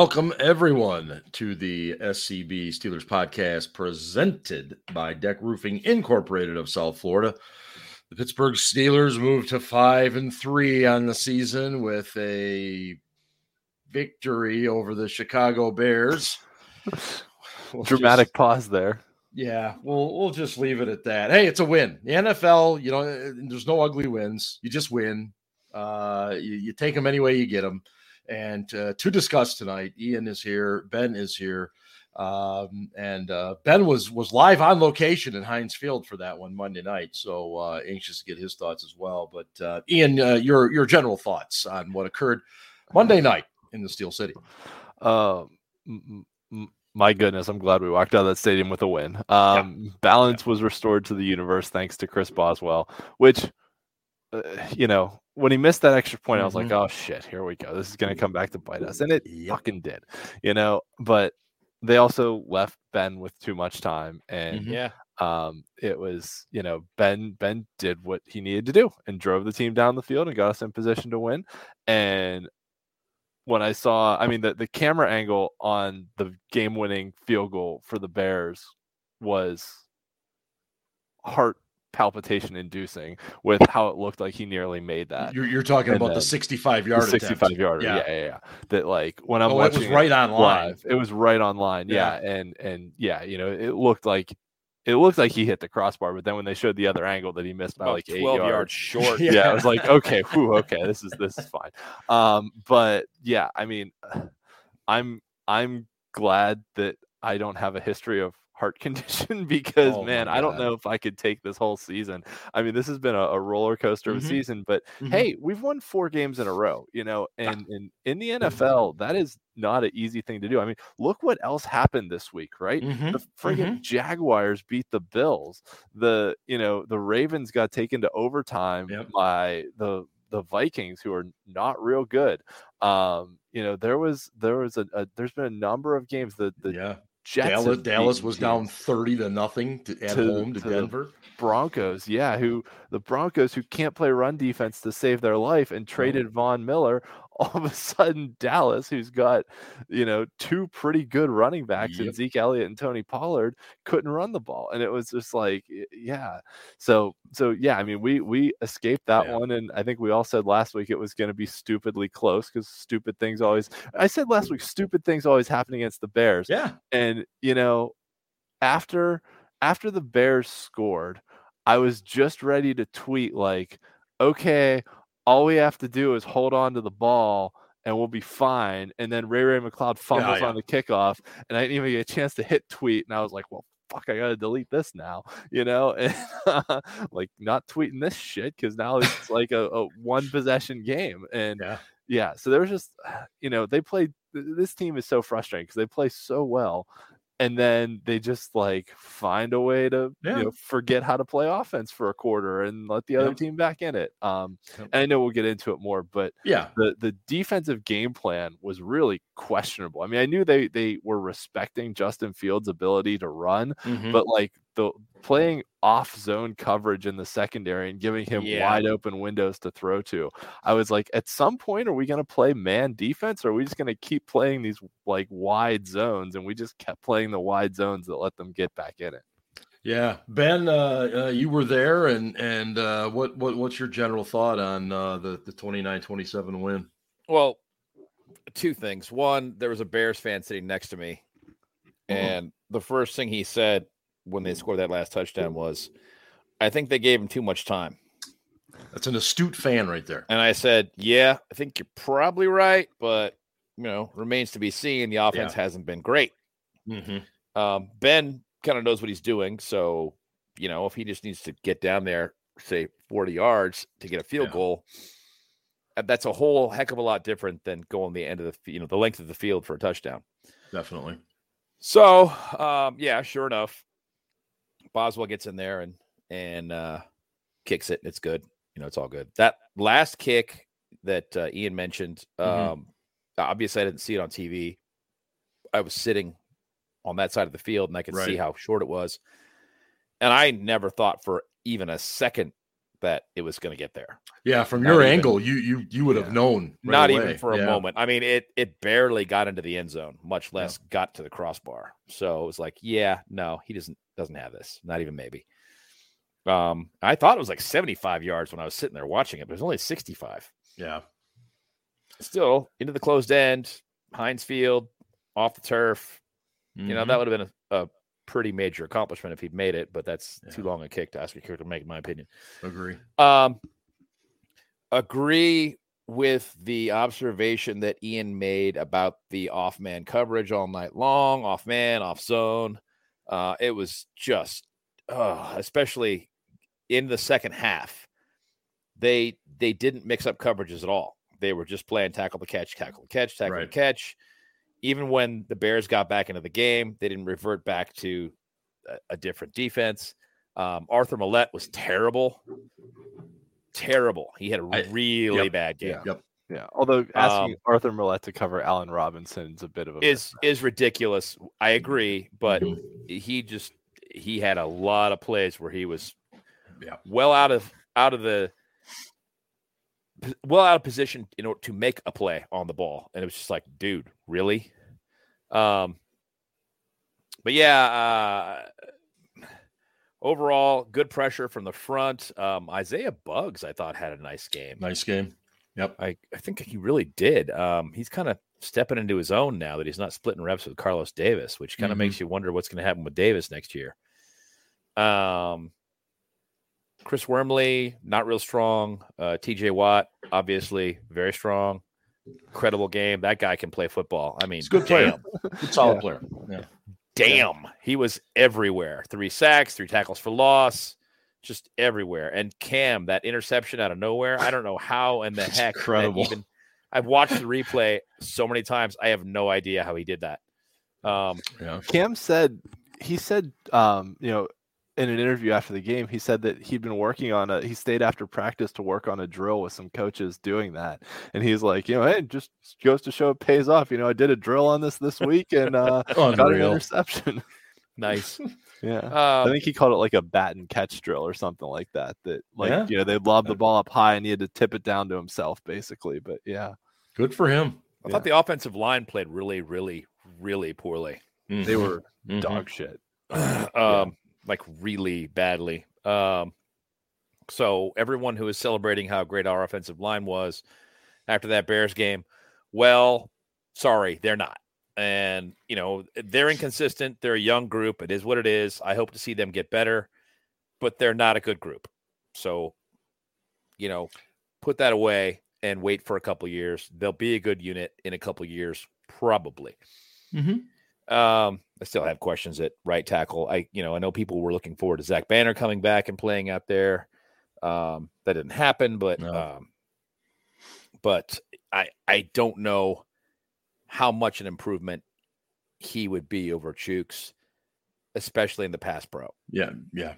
[0.00, 7.34] Welcome, everyone, to the SCB Steelers podcast presented by Deck Roofing Incorporated of South Florida.
[8.08, 12.96] The Pittsburgh Steelers moved to five and three on the season with a
[13.90, 16.38] victory over the Chicago Bears.
[17.74, 19.02] We'll Dramatic just, pause there.
[19.34, 21.30] Yeah, we'll we'll just leave it at that.
[21.30, 22.00] Hey, it's a win.
[22.02, 23.04] The NFL, you know,
[23.48, 24.58] there's no ugly wins.
[24.62, 25.34] You just win.
[25.72, 27.82] Uh, you, you take them any way you get them.
[28.30, 31.72] And uh, to discuss tonight, Ian is here, Ben is here,
[32.16, 36.54] um, and uh, Ben was was live on location in Heinz Field for that one
[36.54, 37.10] Monday night.
[37.12, 39.30] So uh, anxious to get his thoughts as well.
[39.32, 42.40] But uh, Ian, uh, your your general thoughts on what occurred
[42.94, 44.34] Monday night in the Steel City?
[45.00, 45.50] Um,
[46.94, 49.16] my goodness, I'm glad we walked out of that stadium with a win.
[49.28, 49.90] Um, yeah.
[50.00, 50.50] Balance yeah.
[50.50, 53.50] was restored to the universe thanks to Chris Boswell, which,
[54.32, 54.42] uh,
[54.76, 56.42] you know, when he missed that extra point, mm-hmm.
[56.42, 56.84] I was like, mm-hmm.
[56.84, 57.74] oh shit, here we go.
[57.74, 59.00] This is going to come back to bite us.
[59.00, 59.56] And it yep.
[59.56, 60.04] fucking did,
[60.42, 61.34] you know, but
[61.82, 64.20] they also left Ben with too much time.
[64.28, 64.72] And mm-hmm.
[64.72, 69.18] yeah, um, it was, you know, Ben, Ben did what he needed to do and
[69.18, 71.44] drove the team down the field and got us in position to win.
[71.86, 72.48] And
[73.44, 77.82] when I saw, I mean, the, the camera angle on the game winning field goal
[77.84, 78.64] for the Bears
[79.20, 79.66] was
[81.24, 81.56] heart
[81.92, 85.34] palpitation inducing with how it looked like he nearly made that.
[85.34, 87.84] You're, you're talking and about the 65 yard, 65 yarder.
[87.84, 87.96] Yeah.
[87.96, 88.04] yeah.
[88.06, 88.38] yeah, yeah,
[88.68, 90.76] That like when I'm oh, watching, it was right on line.
[90.84, 91.88] it was right on line.
[91.88, 92.20] Yeah.
[92.20, 94.32] yeah, and and yeah, you know, it looked like
[94.86, 97.32] it looked like he hit the crossbar, but then when they showed the other angle
[97.34, 99.20] that he missed by about like eight 12 yards, yards short.
[99.20, 99.32] yeah.
[99.34, 101.70] yeah, I was like, okay, whew, okay, this is this is fine.
[102.08, 103.92] Um, but yeah, I mean,
[104.88, 110.28] I'm I'm glad that I don't have a history of heart condition because oh man,
[110.28, 112.22] I don't know if I could take this whole season.
[112.54, 114.18] I mean, this has been a, a roller coaster mm-hmm.
[114.18, 114.36] of a mm-hmm.
[114.36, 115.10] season, but mm-hmm.
[115.10, 118.98] hey, we've won four games in a row, you know, and, and in the NFL,
[118.98, 120.60] that is not an easy thing to do.
[120.60, 122.82] I mean, look what else happened this week, right?
[122.82, 123.12] Mm-hmm.
[123.12, 123.80] The friggin' mm-hmm.
[123.82, 125.62] Jaguars beat the Bills.
[125.94, 129.08] The you know the Ravens got taken to overtime yep.
[129.12, 132.42] by the the Vikings, who are not real good.
[132.80, 136.36] Um, you know, there was there was a, a there's been a number of games
[136.36, 136.94] that the yeah.
[137.30, 141.10] Jets Dallas, Dallas was down 30 to nothing to, at to, home to, to Denver.
[141.38, 145.86] Broncos, yeah, who the Broncos who can't play run defense to save their life and
[145.86, 146.30] traded oh.
[146.30, 147.04] Von Miller
[147.40, 149.46] all of a sudden Dallas, who's got
[149.88, 152.08] you know two pretty good running backs yep.
[152.08, 153.56] in Zeke Elliott and Tony Pollard,
[153.86, 156.40] couldn't run the ball, and it was just like, yeah.
[156.78, 159.36] So so yeah, I mean, we we escaped that yeah.
[159.36, 162.10] one, and I think we all said last week it was going to be stupidly
[162.10, 163.70] close because stupid things always.
[163.98, 166.48] I said last week, stupid things always happen against the Bears.
[166.50, 167.92] Yeah, and you know,
[168.60, 169.22] after
[169.62, 171.22] after the Bears scored,
[171.64, 173.78] I was just ready to tweet like,
[174.20, 174.82] okay
[175.26, 177.52] all we have to do is hold on to the ball
[177.84, 178.92] and we'll be fine.
[178.98, 180.48] And then Ray Ray McCloud fumbles yeah, yeah.
[180.48, 183.22] on the kickoff, and I didn't even get a chance to hit tweet, and I
[183.22, 183.64] was like, well.
[183.92, 184.04] Fuck!
[184.08, 186.14] I gotta delete this now, you know, and
[187.10, 191.58] like not tweeting this shit because now it's like a, a one possession game, and
[191.60, 191.78] yeah.
[192.06, 192.92] yeah, so there was just,
[193.40, 194.12] you know, they played.
[194.32, 196.86] This team is so frustrating because they play so well,
[197.40, 200.36] and then they just like find a way to yeah.
[200.36, 203.56] you know forget how to play offense for a quarter and let the other team
[203.56, 204.12] back in it.
[204.20, 208.12] Um, and I know we'll get into it more, but yeah, the the defensive game
[208.12, 210.02] plan was really questionable.
[210.02, 214.12] I mean, I knew they they were respecting Justin Fields' ability to run, mm-hmm.
[214.12, 214.90] but like the
[215.22, 218.68] playing off zone coverage in the secondary and giving him yeah.
[218.68, 220.30] wide open windows to throw to.
[220.64, 223.52] I was like, at some point, are we going to play man defense or are
[223.52, 226.34] we just going to keep playing these like wide zones?
[226.34, 229.22] And we just kept playing the wide zones that let them get back in it.
[229.82, 234.24] Yeah, Ben, uh, uh, you were there, and and uh, what what what's your general
[234.24, 236.86] thought on uh, the the 29-27 win?
[237.30, 237.56] Well,
[238.52, 239.10] two things.
[239.10, 242.14] One, there was a Bears fan sitting next to me, mm-hmm.
[242.14, 243.86] and the first thing he said
[244.30, 245.90] when they scored that last touchdown was,
[246.60, 247.98] I think they gave him too much time.
[248.92, 250.26] That's an astute fan right there.
[250.28, 253.36] And I said, Yeah, I think you're probably right, but
[253.76, 255.10] you know, remains to be seen.
[255.10, 255.62] The offense yeah.
[255.62, 256.32] hasn't been great.
[256.88, 257.60] Mm-hmm.
[257.60, 260.14] Um, ben kind of knows what he's doing, so
[260.58, 264.20] you know, if he just needs to get down there, say 40 yards to get
[264.20, 264.52] a field yeah.
[264.52, 264.84] goal,
[265.96, 268.72] uh, that's a whole heck of a lot different than going the end of the
[268.72, 270.22] you know the length of the field for a touchdown.
[270.72, 271.18] Definitely.
[271.80, 273.84] So, um, yeah, sure enough,
[274.92, 275.94] Boswell gets in there and
[276.30, 277.00] and uh,
[277.64, 278.00] kicks it.
[278.04, 278.42] It's good.
[278.74, 279.28] You know, it's all good.
[279.36, 280.66] That last kick
[281.04, 282.72] that uh, Ian mentioned, mm-hmm.
[282.72, 282.86] um,
[283.38, 284.78] obviously I didn't see it on TV.
[285.72, 286.34] I was sitting
[287.04, 288.26] on that side of the field and I could right.
[288.26, 289.18] see how short it was.
[290.20, 292.52] And I never thought for even a second
[293.00, 294.20] that it was going to get there.
[294.44, 296.32] Yeah, from Not your even- angle, you you you would have Yeah.
[296.32, 296.76] known.
[296.84, 297.22] right Not away.
[297.22, 297.96] even for a moment.
[297.98, 301.30] I mean, it it barely got into the end zone, much less got to the
[301.30, 301.94] crossbar.
[302.08, 304.78] So it was like, yeah, no, he doesn't doesn't have this.
[304.84, 305.46] Not even maybe.
[306.46, 309.46] Um, I thought it was like 75 yards when I was sitting there watching it,
[309.48, 310.50] but it was only 65.
[310.76, 311.00] Yeah,
[312.20, 313.80] Still into the closed end,
[314.14, 314.88] Heinz Field,
[315.36, 316.20] off the turf.
[316.76, 317.08] You know, Mhm.
[317.08, 317.88] that would have been a, a
[318.26, 321.34] pretty major accomplishment if he'd made it, but that's too long a kick to ask
[321.36, 322.26] a kicker to make, in my opinion.
[322.62, 322.96] agree.
[323.18, 323.58] Um,
[324.92, 325.76] agree
[326.06, 331.66] with the observation that Ian made about the off man coverage all night long, off
[331.66, 332.78] man, off zone.
[333.30, 334.66] Uh, it was just,
[335.08, 336.28] uh, especially
[336.88, 338.08] in the second half,
[338.98, 341.16] they they didn't mix up coverages at all.
[341.38, 343.70] They were just playing tackle the catch, tackle the catch, tackle the Right.
[343.70, 344.16] catch.
[344.82, 348.32] Even when the Bears got back into the game, they didn't revert back to
[348.88, 350.14] a, a different defense.
[350.56, 352.42] Um, Arthur Maulet was terrible,
[353.72, 354.32] terrible.
[354.38, 355.98] He had a really yep, bad game.
[356.04, 356.20] Yep.
[356.50, 356.66] Yeah.
[356.72, 360.34] Although asking Um, Arthur Maulet to cover Allen Robinson is a bit of a Is
[360.42, 361.38] is ridiculous.
[361.60, 362.80] I agree, but Mm-hmm.
[363.06, 363.72] he just
[364.12, 366.14] he had a lot of plays where he was
[366.82, 366.96] Yeah.
[367.06, 368.50] well out of out of the
[370.44, 373.26] well out of position in order to make a play on the ball and it
[373.26, 374.70] was just like dude really
[375.50, 375.96] um
[377.42, 378.62] but yeah
[379.40, 379.46] uh
[380.20, 384.76] overall good pressure from the front um isaiah Buggs i thought had a nice game
[384.80, 385.34] Nice game.
[385.76, 385.96] Yep.
[385.98, 387.50] I, I think he really did.
[387.50, 390.76] Um, he's kind of stepping into his own now that he's not splitting reps with
[390.76, 392.00] Carlos Davis, which kind of Mhm.
[392.00, 393.94] makes you wonder what's going to happen with Davis next year.
[394.96, 395.72] Um,
[397.04, 399.02] Chris Wormley, not real strong.
[399.18, 401.80] Uh, TJ Watt, obviously very strong.
[402.48, 403.22] Incredible game.
[403.22, 404.38] That guy can play football.
[404.42, 405.14] I mean, He's a good player.
[405.60, 406.00] Good solid Yeah.
[406.00, 406.20] player.
[406.50, 406.64] Yeah.
[407.16, 407.66] damn.
[407.82, 409.04] He was everywhere.
[409.08, 410.96] Three sacks, three tackles for loss,
[411.42, 412.28] just everywhere.
[412.28, 414.40] And Cam, that interception out of nowhere.
[414.40, 415.76] I don't know how in the heck.
[415.76, 416.24] incredible.
[416.24, 416.44] Even,
[416.92, 418.96] I've watched the replay so many times.
[419.00, 420.40] I have no idea how he did that.
[421.02, 421.80] Um, Yeah.
[421.86, 422.60] Cam said
[423.00, 424.48] he said um, you know
[424.96, 427.72] in an interview after the game he said that he'd been working on a he
[427.72, 431.02] stayed after practice to work on a drill with some coaches doing that
[431.32, 432.50] and he's like you know hey just
[432.84, 435.18] goes to show it pays off you know I did a drill on this this
[435.20, 437.42] week and uh, got an interception
[438.00, 438.40] nice.
[438.82, 441.68] yeah I Um, think he called it like a bat and catch drill or something
[441.68, 442.86] like that that like Yeah.
[442.88, 445.08] you know they lobbed the ball up high and he had to tip it down
[445.10, 446.72] to himself basically but yeah
[447.14, 447.82] Good for him.
[448.06, 450.06] I thought the offensive line played really, really,
[450.40, 451.20] really poorly.
[451.48, 452.40] they were Mhm.
[452.40, 452.98] dog shit
[453.74, 455.84] um, like really badly.
[456.04, 456.54] Um,
[457.50, 460.62] so everyone who is celebrating how great our offensive line was
[461.28, 462.24] after that Bears game,
[462.72, 463.28] well,
[463.74, 464.58] sorry, they're not.
[465.00, 467.18] And you know they're inconsistent.
[467.22, 468.02] They're a young group.
[468.02, 468.80] It is what it is.
[468.84, 470.08] I hope to see them get better,
[470.80, 471.88] but they're not a good group.
[472.34, 472.74] So,
[473.78, 474.08] you know,
[474.62, 476.90] put that away and wait for a couple years.
[476.96, 479.76] They'll be a good unit in a couple years, probably.
[480.34, 480.66] Mhm.
[481.08, 483.48] Um, I still have questions at right tackle.
[483.48, 486.18] I, you know, I know people were looking forward to Zach Banner coming back and
[486.18, 487.08] playing out there.
[487.62, 489.34] Um, that didn't happen, but No.
[489.34, 489.72] um,
[491.02, 491.40] but
[491.72, 493.04] I I don't know
[493.92, 495.02] how much an improvement
[495.78, 497.32] he would be over Chuks,
[498.14, 499.28] especially in the pass pro.
[499.50, 499.70] Yeah.
[499.92, 500.14] Yeah.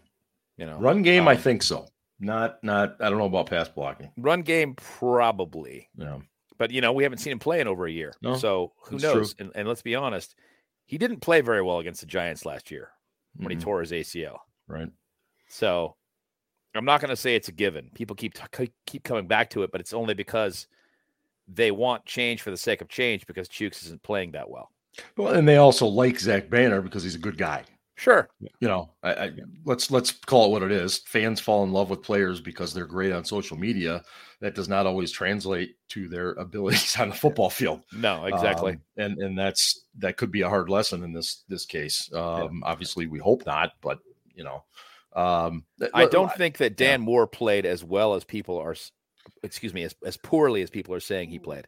[0.59, 1.87] You know, Run game, I Um, think so.
[2.21, 2.97] Not not.
[3.01, 4.13] I don't know about pass blocking.
[4.17, 6.19] run game probably, Yeah.
[6.59, 8.99] but you know we haven't seen him play in over a year, No, so who
[8.99, 9.35] knows?
[9.41, 10.37] And, and let's be honest,
[10.85, 12.91] he didn't play very well against the Giants last year
[13.37, 13.63] when he Mhm.
[13.63, 14.39] tore his ACL.
[14.69, 14.89] Right.
[15.49, 15.97] So
[16.75, 17.91] I'm not going to say it's a given.
[17.95, 20.69] People keep t- keep coming back to it, but it's only because
[21.49, 24.71] they want change for the sake of change because Chuks isn't playing that well.
[25.17, 27.65] Well, and they also like Zach Banner because he's a good guy.
[27.95, 28.29] Sure.
[28.41, 29.31] You know, I, I
[29.65, 30.99] let's let's call it what it is.
[31.07, 34.03] Fans fall in love with players because they're great on social media.
[34.41, 37.85] That does not always translate to their abilities on the football field.
[37.93, 38.73] No, exactly.
[38.73, 42.11] Um, and and that's that could be a hard lesson in this this case.
[42.13, 43.99] Um, Obviously, we hope not, but
[44.35, 44.65] you know,
[45.15, 48.75] um, I don't think that Dan Moore played as well as people are.
[49.27, 51.67] S- Excuse me, as, as poorly as people are saying he played.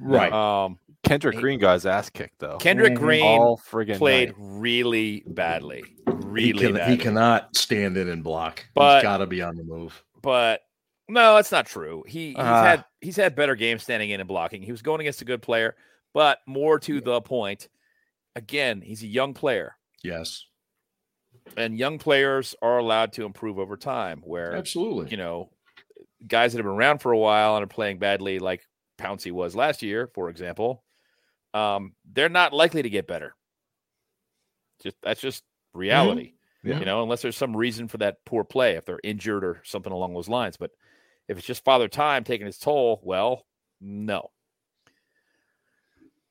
[0.00, 0.32] right.
[0.32, 2.94] Um, Kendrick He- Green got his ass kicked though Kendrick.
[2.94, 4.36] Green all friggin' played night.
[4.38, 6.96] really badly, he, really can, badly.
[6.96, 8.66] he cannot stand in and block.
[8.74, 10.02] But- he's got to be on the move.
[10.22, 10.62] but
[11.08, 12.02] no, that's not true.
[12.08, 12.62] He he's Ah.
[12.64, 14.62] had he's had better games standing in and blocking.
[14.62, 15.76] He was going against a good player,
[16.12, 17.68] but more to the point,
[18.34, 20.44] again, he's a young player, Yes,
[21.56, 24.20] and young players are allowed to improve over time.
[24.24, 25.10] Where absolutely.
[25.12, 25.50] you know,
[26.26, 28.62] guys that have been around for a while and are playing badly, like
[28.98, 30.82] Pouncey was last year, for example,
[31.54, 33.34] um, they're not likely to get better.
[34.82, 35.42] Just that's just
[35.72, 36.34] reality.
[36.62, 36.78] Yeah.
[36.80, 39.92] You know, unless there's some reason for that poor play, if they're injured or something
[39.92, 40.56] along those lines.
[40.56, 40.72] But
[41.28, 43.46] if it's just father time taking its toll, well,
[43.80, 44.30] no.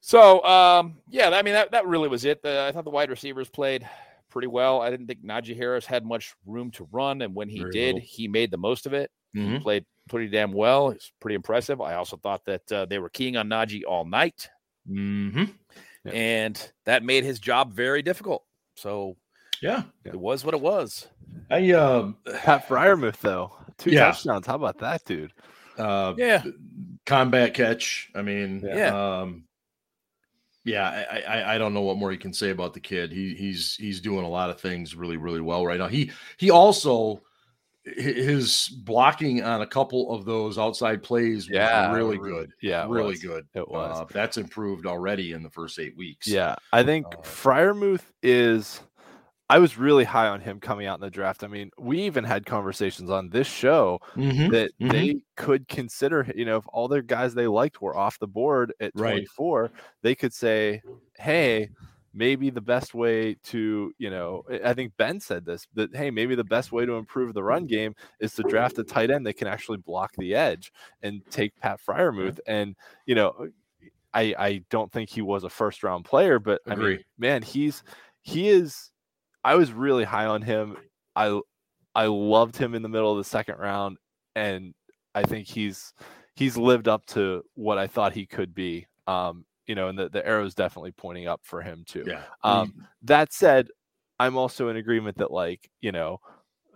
[0.01, 2.41] So, um, yeah, I mean, that, that really was it.
[2.43, 3.87] Uh, I thought the wide receivers played
[4.29, 4.81] pretty well.
[4.81, 7.21] I didn't think Najee Harris had much room to run.
[7.21, 8.07] And when he Very did, little.
[8.07, 9.09] he made the most of it.
[9.35, 9.61] He Mhm.
[9.61, 10.89] played pretty damn well.
[10.89, 11.81] It's pretty impressive.
[11.81, 14.49] I also thought that uh, they were keying on Najee all night,
[14.89, 15.53] Mhm.
[16.05, 16.11] Yeah.
[16.11, 18.43] and that made his job very difficult.
[18.75, 19.17] So
[19.61, 19.83] Yeah.
[20.03, 21.07] it was what it was.
[21.51, 24.05] I um Pat Freiermuth though, two Yeah.
[24.11, 24.47] touchdowns.
[24.47, 25.33] How about that, dude?
[25.77, 26.43] uh Yeah.
[27.05, 28.09] combat catch.
[28.15, 29.19] I mean, Yeah.
[29.19, 29.47] um
[30.63, 33.11] yeah, I, I I don't know what more you can say about the kid.
[33.11, 35.87] He he's he's doing a lot of things really really well right now.
[35.87, 37.21] He he also hi-
[37.85, 42.51] his blocking on a couple of those outside plays was Yeah, really good.
[42.61, 43.21] yeah, really was.
[43.21, 43.45] good.
[43.53, 44.01] It was.
[44.01, 46.27] Uh, that's improved already in the first eight weeks.
[46.27, 48.81] Yeah, I think Uh, Freiermuth is.
[49.47, 51.43] I was really high on him coming out in the draft.
[51.43, 54.91] I mean, we even had conversations on this show Mhm, that mhm.
[54.91, 58.73] they could consider, you know, if all their guys they liked were off the board
[58.79, 59.11] at Right.
[59.11, 60.81] 24, they could say,
[61.19, 61.69] hey,
[62.15, 66.33] maybe the best way to, you know, I- think Ben said this that, hey, maybe
[66.33, 69.33] the best way to improve the run game is to draft a tight end that
[69.33, 70.71] can actually block the edge
[71.03, 72.39] and take Pat Freiermuth.
[72.47, 73.49] And, you know,
[74.13, 76.85] I, I don't think he was a first round player, but I mean,
[77.17, 77.83] man, he's,
[78.21, 78.91] he is,
[79.43, 80.77] I was really high on him.
[81.15, 81.39] I,
[81.93, 83.97] I loved him in the middle of the second round,
[84.35, 84.73] and
[85.13, 85.93] I think he's
[86.35, 88.87] he's lived up to what I thought he could be.
[89.07, 92.03] Um, you know, and the, the arrow's definitely pointing up for him too.
[92.05, 92.23] Yeah.
[92.43, 93.69] Um, That said,
[94.19, 96.19] I'm also in agreement that like, you know,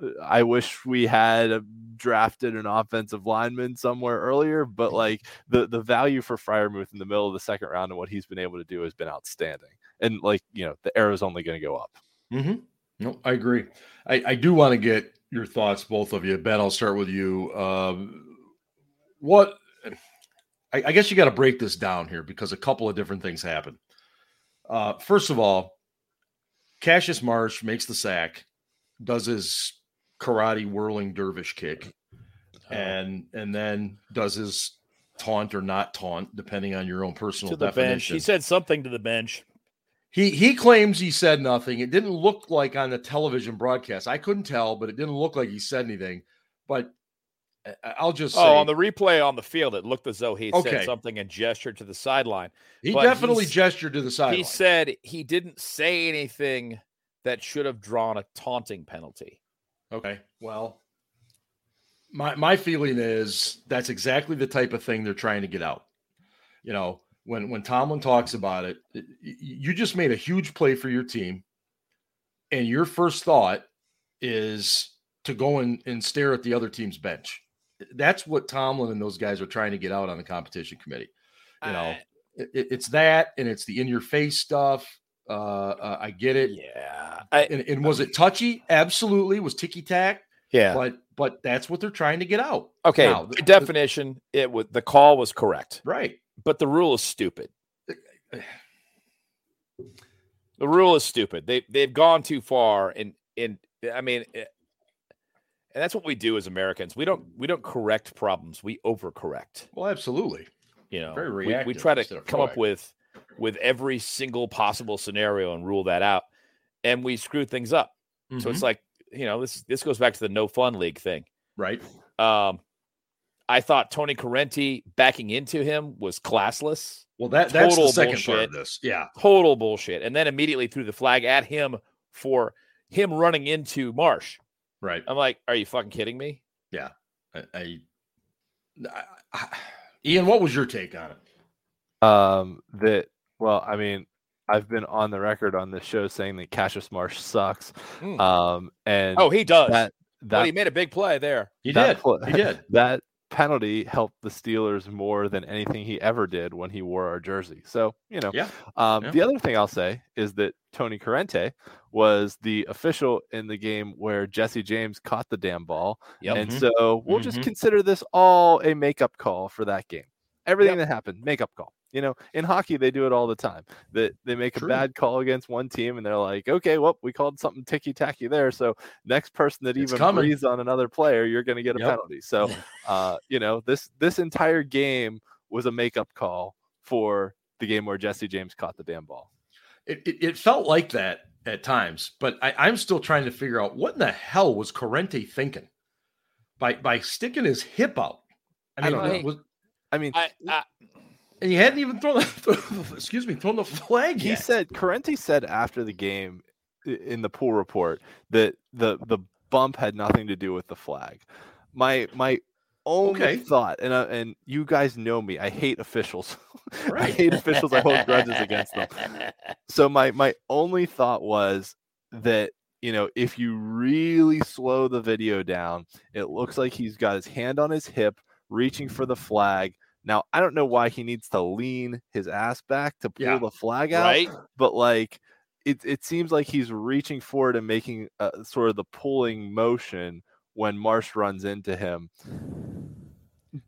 [0.01, 1.61] uh, I wish we had uh,
[1.95, 7.05] drafted an offensive lineman somewhere earlier, but like the the value for Freiermuth in the
[7.05, 9.69] middle of the second round and what he's been able to do has been outstanding.
[9.99, 11.91] And like, you know, the arrow's only going to go up.
[12.33, 12.55] Mm-hmm.
[12.99, 13.65] No, I agree.
[14.07, 16.37] I, I do want to get your thoughts, both of you.
[16.37, 17.53] Ben, I'll start with you.
[17.55, 18.37] Um,
[19.19, 19.58] what
[20.73, 23.21] I, I guess you got to break this down here because a couple of different
[23.21, 23.77] things happen.
[24.69, 25.71] Uh, first of all,
[26.81, 28.45] Cassius Marsh makes the sack,
[29.03, 29.73] does his
[30.21, 31.93] karate whirling dervish kick,
[32.69, 34.77] and and then does his
[35.17, 37.75] taunt or not taunt, depending on your own personal to the bench.
[37.75, 38.15] definition.
[38.15, 39.43] He said something to the bench.
[40.11, 41.79] He he claims he said nothing.
[41.79, 44.07] It didn't look like on the television broadcast.
[44.07, 46.23] I couldn't tell, but it didn't look like he said anything.
[46.67, 46.91] But
[47.83, 50.51] I'll just say Oh, on the replay on the field, it looked as though he
[50.53, 50.69] Okay.
[50.71, 52.49] said something and gestured to the sideline.
[52.81, 54.37] he but definitely gestured to the sideline.
[54.37, 56.79] He said he didn't say anything
[57.25, 59.41] that should have drawn a taunting penalty.
[59.91, 60.81] okay, well,
[62.11, 65.85] my my feeling is that's exactly the type of thing they're trying to get out.
[66.63, 70.75] You know, when when Tomlin talks about it, it- you just made a huge play
[70.75, 71.43] for your team,
[72.51, 73.63] and your first thought
[74.21, 74.91] is
[75.25, 77.41] to go and, and stare at the other team's bench.
[77.95, 81.09] That's what Tomlin and those guys are trying to get out on the competition committee.
[81.65, 82.03] You know, I-
[82.35, 84.85] it, it- it's that, and it's the in your face stuff.
[85.29, 86.51] Uh, uh, I get it.
[86.51, 88.63] yeah, I, And, and was it touchy?
[88.69, 89.39] Absolutely.
[89.39, 90.73] Was ticky tack, yeah.
[90.73, 92.69] but but that's what they're trying to get out.
[92.85, 96.19] Okay, now, the- the- definition, it was the call was correct, Right.
[96.43, 97.49] but the rule is stupid.
[100.57, 101.47] The rule is stupid.
[101.47, 103.57] They they've gone too far, and and
[103.93, 104.43] I mean, eh,
[105.79, 106.93] and that's what we do as Americans.
[106.97, 108.61] We don't we don't correct problems.
[108.61, 109.67] We overcorrect.
[109.73, 110.45] Well, absolutely.
[110.89, 112.93] You know, Very we, we try to come up with
[113.37, 116.23] with every single possible scenario and rule that out,
[116.83, 117.93] and we screw things up.
[118.39, 118.63] So it's Mhm.
[118.63, 118.83] like
[119.13, 121.23] you know this this goes back to the no fun league thing.
[121.55, 121.81] right.
[122.19, 122.59] Um,
[123.47, 128.23] I thought Tony Corrente backing into him was classless, Well, that that's the Total second
[128.25, 128.79] part of this.
[128.83, 129.07] Yeah.
[129.17, 131.77] total bullshit, and then immediately threw the flag at him
[132.11, 132.53] for
[132.89, 134.37] him running into Marsh.
[134.81, 135.03] Right.
[135.07, 136.41] I'm like, are you fucking kidding me?
[136.73, 136.89] I,
[137.53, 137.79] I,
[138.85, 139.57] I- I-
[140.05, 142.05] Ian, what was your take on it?
[142.07, 143.07] Um, that
[143.39, 144.05] well, I mean,
[144.47, 147.73] I've been on the record on this show saying that Cassius Marsh sucks.
[147.99, 148.19] Mm.
[148.19, 149.69] Um, and Oh, he does.
[149.71, 151.51] that but that he made a big play there.
[151.63, 151.97] He That did.
[152.01, 152.61] pl- he did.
[152.71, 157.19] that penalty helped the Steelers more than anything he ever did when he wore our
[157.19, 157.61] jersey.
[157.65, 158.51] So, you know, Yeah.
[158.75, 159.11] Um, Yeah.
[159.11, 161.51] the other thing I'll say is that Tony Corrente
[161.91, 165.99] was the official in the game where Jesse James caught the damn ball.
[166.21, 166.37] Yep.
[166.37, 166.59] And Mhm.
[166.59, 167.41] so we'll just Mhm.
[167.41, 170.05] consider this all a makeup call for that game.
[170.49, 170.87] Everything Yep.
[170.87, 171.73] that happened, makeup call.
[171.91, 173.63] You know, in hockey they do it all the time.
[173.93, 174.67] That they make True.
[174.67, 177.93] a bad call against one team and they're like, okay, well, we called something ticky
[177.93, 178.51] tacky there.
[178.51, 178.75] So
[179.05, 180.23] next person that It's even coming.
[180.25, 181.89] breathes on another player, you're going to get a Yep.
[181.89, 182.21] penalty.
[182.21, 182.49] So,
[182.87, 187.97] uh, you know, this this entire game was a makeup call for the game where
[187.97, 189.31] Jesse James caught the damn ball.
[189.87, 193.59] It, it, it felt like that at times, but I, I'm still trying to figure
[193.61, 195.67] out what in the hell was Corrente thinking
[196.59, 198.19] by by sticking his hip out.
[198.77, 199.19] I I mean, don't know.
[199.23, 199.35] was,
[199.91, 200.63] I mean, I, I,
[201.41, 204.39] and he hadn't even thrown the excuse me thrown the flag he yet.
[204.43, 206.41] said Corrente said after the game
[206.85, 209.19] in the pool report that the the
[209.49, 211.21] bump had nothing to do with the flag.
[211.73, 212.39] My my
[212.85, 213.35] only Okay.
[213.37, 216.37] thought, and uh, and you guys know me, I hate officials.
[216.97, 217.73] I hate officials.
[217.73, 218.87] I hold grudges against them.
[219.69, 221.75] So my my only thought was
[222.11, 227.15] that you know if you really slow the video down, it looks like he's got
[227.15, 228.19] his hand on his hip,
[228.49, 229.73] reaching for the flag.
[230.05, 233.37] Now I don't know why he needs to lean his ass back to pull Yeah.
[233.37, 234.29] the flag out, right?
[234.57, 235.19] but like
[235.65, 239.53] it it seems like he's reaching for it and making uh, sort of the pulling
[239.53, 242.09] motion when Marsh runs into him.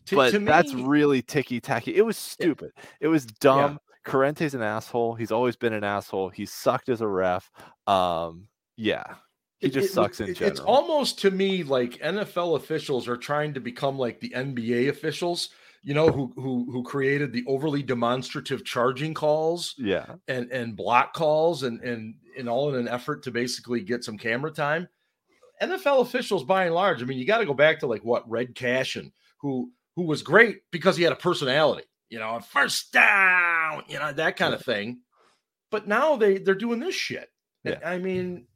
[0.06, 1.96] To- but to that's really ticky tacky.
[1.96, 2.72] It was stupid.
[3.00, 3.80] It was dumb.
[4.06, 5.16] Corrente's an asshole.
[5.16, 6.30] He's always been an asshole.
[6.30, 7.52] He sucked as a ref.
[7.88, 8.48] Um,
[8.78, 9.16] yeah,
[9.62, 10.52] he It- just it- sucks in it- general.
[10.52, 15.50] It's almost to me like NFL officials are trying to become like the NBA officials,
[15.84, 21.14] you know, who who who created the overly demonstrative charging calls yeah, and and block
[21.14, 24.88] calls and and and all in an effort to basically get some camera time.
[25.62, 28.28] NFL officials, by and large, I mean, you got to go back to like what
[28.30, 33.84] Red Cashion, who who was great because he had a personality, you know, first down,
[33.88, 35.02] you know, that kind of thing.
[35.70, 37.30] But now they they're doing this shit.
[37.64, 38.48] And, I mean,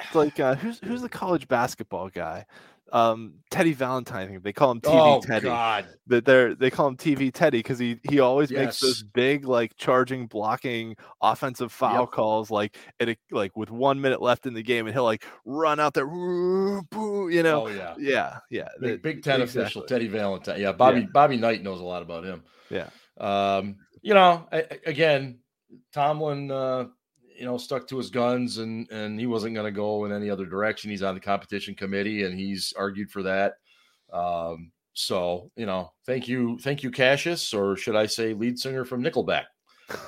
[0.00, 2.46] it's like uh, who's who's the college basketball guy?
[2.92, 4.26] Um, Teddy Valentine.
[4.26, 5.46] I think They call him TV oh Teddy.
[5.46, 9.46] god, that they're they call him TV Teddy because he he always makes those big
[9.46, 12.10] like charging blocking offensive foul Yep.
[12.10, 15.24] calls like at a, like with one minute left in the game and he'll like
[15.46, 19.84] run out there "Woo, boo," you know oh yeah, yeah yeah big, Big Ten official.
[19.84, 20.60] Teddy Valentine.
[20.60, 21.06] Yeah, Bobby Yeah.
[21.14, 22.42] Bobby Knight knows a lot about him.
[22.68, 22.90] Yeah.
[23.18, 25.38] Um, you know, I- again,
[25.94, 26.86] Tomlin, uh,
[27.38, 30.30] you know, stuck to his guns and and he wasn't going to go in any
[30.30, 30.90] other direction.
[30.90, 33.54] He's on the competition committee and he's argued for that.
[34.12, 38.84] Um, so you know, thank you, thank you, Cassius, or should I say, lead singer
[38.84, 39.44] from Nickelback.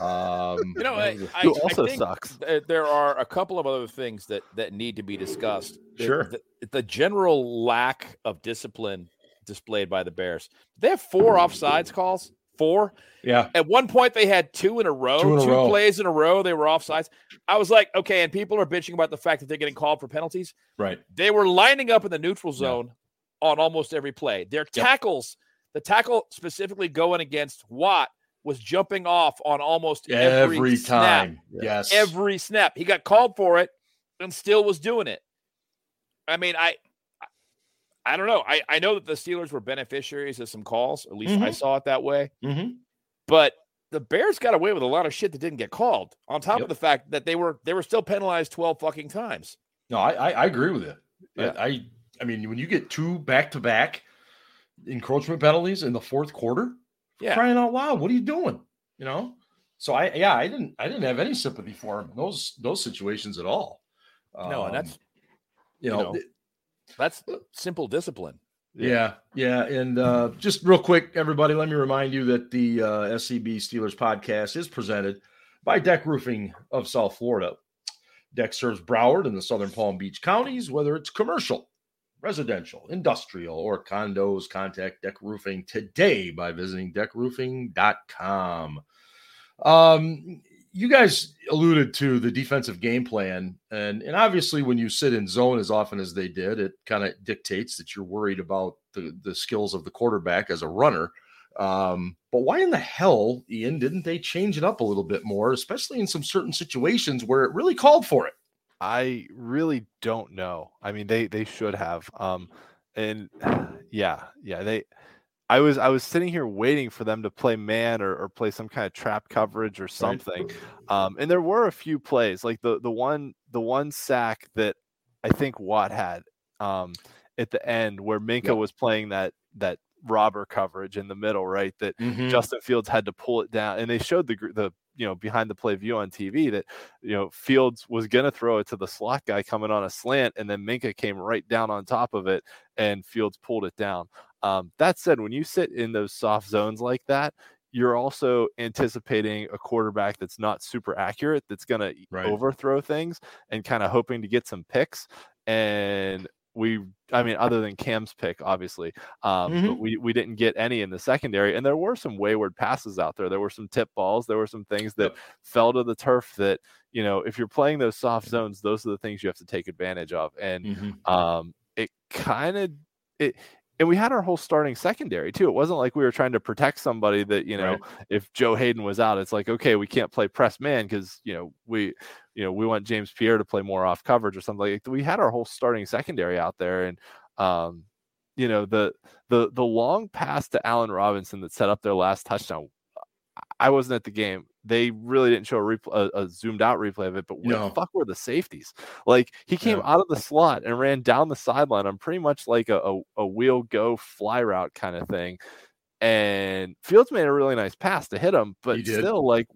[0.01, 3.67] Um, You know, I, I, who I also think sucks there are a couple of
[3.67, 5.79] other things that that need to be discussed.
[5.97, 6.25] The- Sure.
[6.25, 6.41] the,
[6.73, 9.09] the general lack of discipline
[9.47, 10.49] displayed by the Bears.
[10.79, 12.33] They have four offsides calls.
[12.59, 12.95] Four.
[13.23, 15.69] yeah, At one point, they had two in a row, Two in a row.
[15.69, 16.43] plays in a row.
[16.43, 17.09] They were offsides.
[17.49, 20.01] I was like, okay, and people are bitching about the fact that they're getting called
[20.01, 20.55] for penalties.
[20.79, 20.99] right.
[21.15, 22.59] They were lining up in the neutral Yeah.
[22.59, 22.93] zone
[23.43, 24.45] on almost every play.
[24.45, 24.85] Their Yep.
[24.85, 25.37] tackles,
[25.75, 28.09] the tackle specifically going against Watt,
[28.45, 31.01] was jumping off on almost every, Every, snap.
[31.27, 32.77] time, yes, Every snap.
[32.77, 33.71] He got called for it
[34.21, 35.23] and still was doing it.
[36.29, 36.77] I mean, I
[38.07, 38.43] I- I don't know.
[38.47, 41.07] I, I know that the Steelers were beneficiaries of some calls.
[41.07, 41.55] At least I Mhm.
[41.55, 42.31] saw it that way.
[42.43, 42.77] Mhm.
[43.27, 43.55] But
[43.91, 46.15] the Bears got away with a lot of shit that didn't get called.
[46.29, 46.65] On top Yep.
[46.65, 49.57] of the fact that they were they were still penalized 12 fucking times.
[49.91, 50.95] No, I, I, I agree with you.
[51.37, 51.53] Yeah.
[51.59, 51.87] I, I
[52.21, 54.03] I mean, when you get two back to back
[54.87, 56.73] encroachment penalties in the fourth quarter,
[57.21, 57.35] Yeah.
[57.35, 58.61] crying out loud, what are you doing?
[58.99, 59.35] You know.
[59.79, 62.83] So I yeah, I didn't I didn't have any sympathy for him in those those
[62.83, 63.83] situations at all.
[64.35, 64.99] No, and Um, that's
[65.81, 66.25] you you know, know, th-
[66.97, 68.39] that's simple discipline.
[68.75, 72.87] yeah, yeah, and uh, just real quick, everybody, let me remind you that the uh,
[72.87, 75.21] SCB Steelers podcast is presented
[75.63, 77.53] by Deck Roofing of South Florida.
[78.35, 81.69] Deck serves Broward and the Southern Palm Beach counties, whether it's commercial,
[82.21, 84.49] residential, industrial, or condos.
[84.49, 88.81] Contact Deck Roofing today by visiting deckroofing.com.
[89.65, 90.43] Um,
[90.75, 95.29] you guys alluded to the defensive game plan, and and obviously when you sit in
[95.29, 99.17] zone as often as they did, it kind of dictates that you're worried about the
[99.23, 101.13] the skills of the quarterback as a runner.
[101.57, 105.25] Um, but why in the hell, Ian, didn't they change it up a little bit
[105.25, 108.35] more, especially in some certain situations where it really called for it?
[108.81, 110.73] I really don't know.
[110.83, 112.11] I mean, they they should have.
[112.19, 112.49] Um,
[112.97, 113.31] and
[113.93, 114.85] yeah, yeah, they.
[115.51, 118.51] I was I was sitting here waiting for them to play man or, or play
[118.51, 120.47] some kind of trap coverage or something.
[120.89, 124.77] Um, and there were a few plays, like the the one the one sack that
[125.23, 126.23] I think Watt had
[126.61, 126.99] um,
[127.39, 128.57] at the end where Minkah Yep.
[128.57, 131.75] was playing that that robber coverage in the middle, right?
[131.79, 132.45] That Mm-hmm.
[132.45, 135.51] Justin Fields had to pull it down, and they showed the the you know behind
[135.51, 136.65] the play view on TV that
[137.03, 140.35] you know Fields was gonna throw it to the slot guy coming on a slant,
[140.37, 142.45] and then Minkah came right down on top of it,
[142.77, 144.09] and Fields pulled it down.
[144.45, 147.33] Um, that said, when you sit in those soft zones like that,
[147.73, 153.19] you're also anticipating a quarterback that's not super accurate, that's gonna overthrow things,
[153.51, 155.09] and kind of hoping to get some picks.
[155.47, 156.81] And we
[157.13, 159.67] I mean, other than Cam's pick, obviously, um, mm-hmm.
[159.67, 162.99] but we we didn't get any in the secondary, and there were some wayward passes
[162.99, 163.29] out there.
[163.29, 164.27] There were some tip balls.
[164.27, 166.61] There were some things that fell to the turf that
[166.93, 169.47] you know, if you're playing those soft zones, those are the things you have to
[169.47, 170.33] take advantage of.
[170.41, 171.13] And mm-hmm.
[171.13, 172.71] um, it kind of
[173.19, 173.37] it
[173.79, 175.49] and we had our whole starting secondary too.
[175.49, 177.81] It wasn't like we were trying to protect somebody that you know, right.
[178.09, 181.35] if Joe Haden was out, it's like okay, we can't play press man because you
[181.35, 181.95] know we,
[182.35, 184.73] you know, we want James Pierre to play more off coverage or something.
[184.73, 186.99] Like we had our whole starting secondary out there, and
[187.39, 187.85] um,
[188.37, 188.93] you know the
[189.29, 192.69] the the long pass to Allen Robinson that set up their last touchdown.
[193.59, 197.07] I wasn't at the game they really didn't show a, a, a, zoomed out replay
[197.07, 197.69] of it, but where no.
[197.69, 198.73] the fuck were the safeties?
[199.07, 199.85] Like he came yeah.
[199.85, 203.01] out of the slot and ran down the sideline on pretty much like a, a,
[203.19, 205.39] a, wheel go fly route kind of thing.
[206.01, 209.49] And Fields made a really nice pass to hit him, but still, like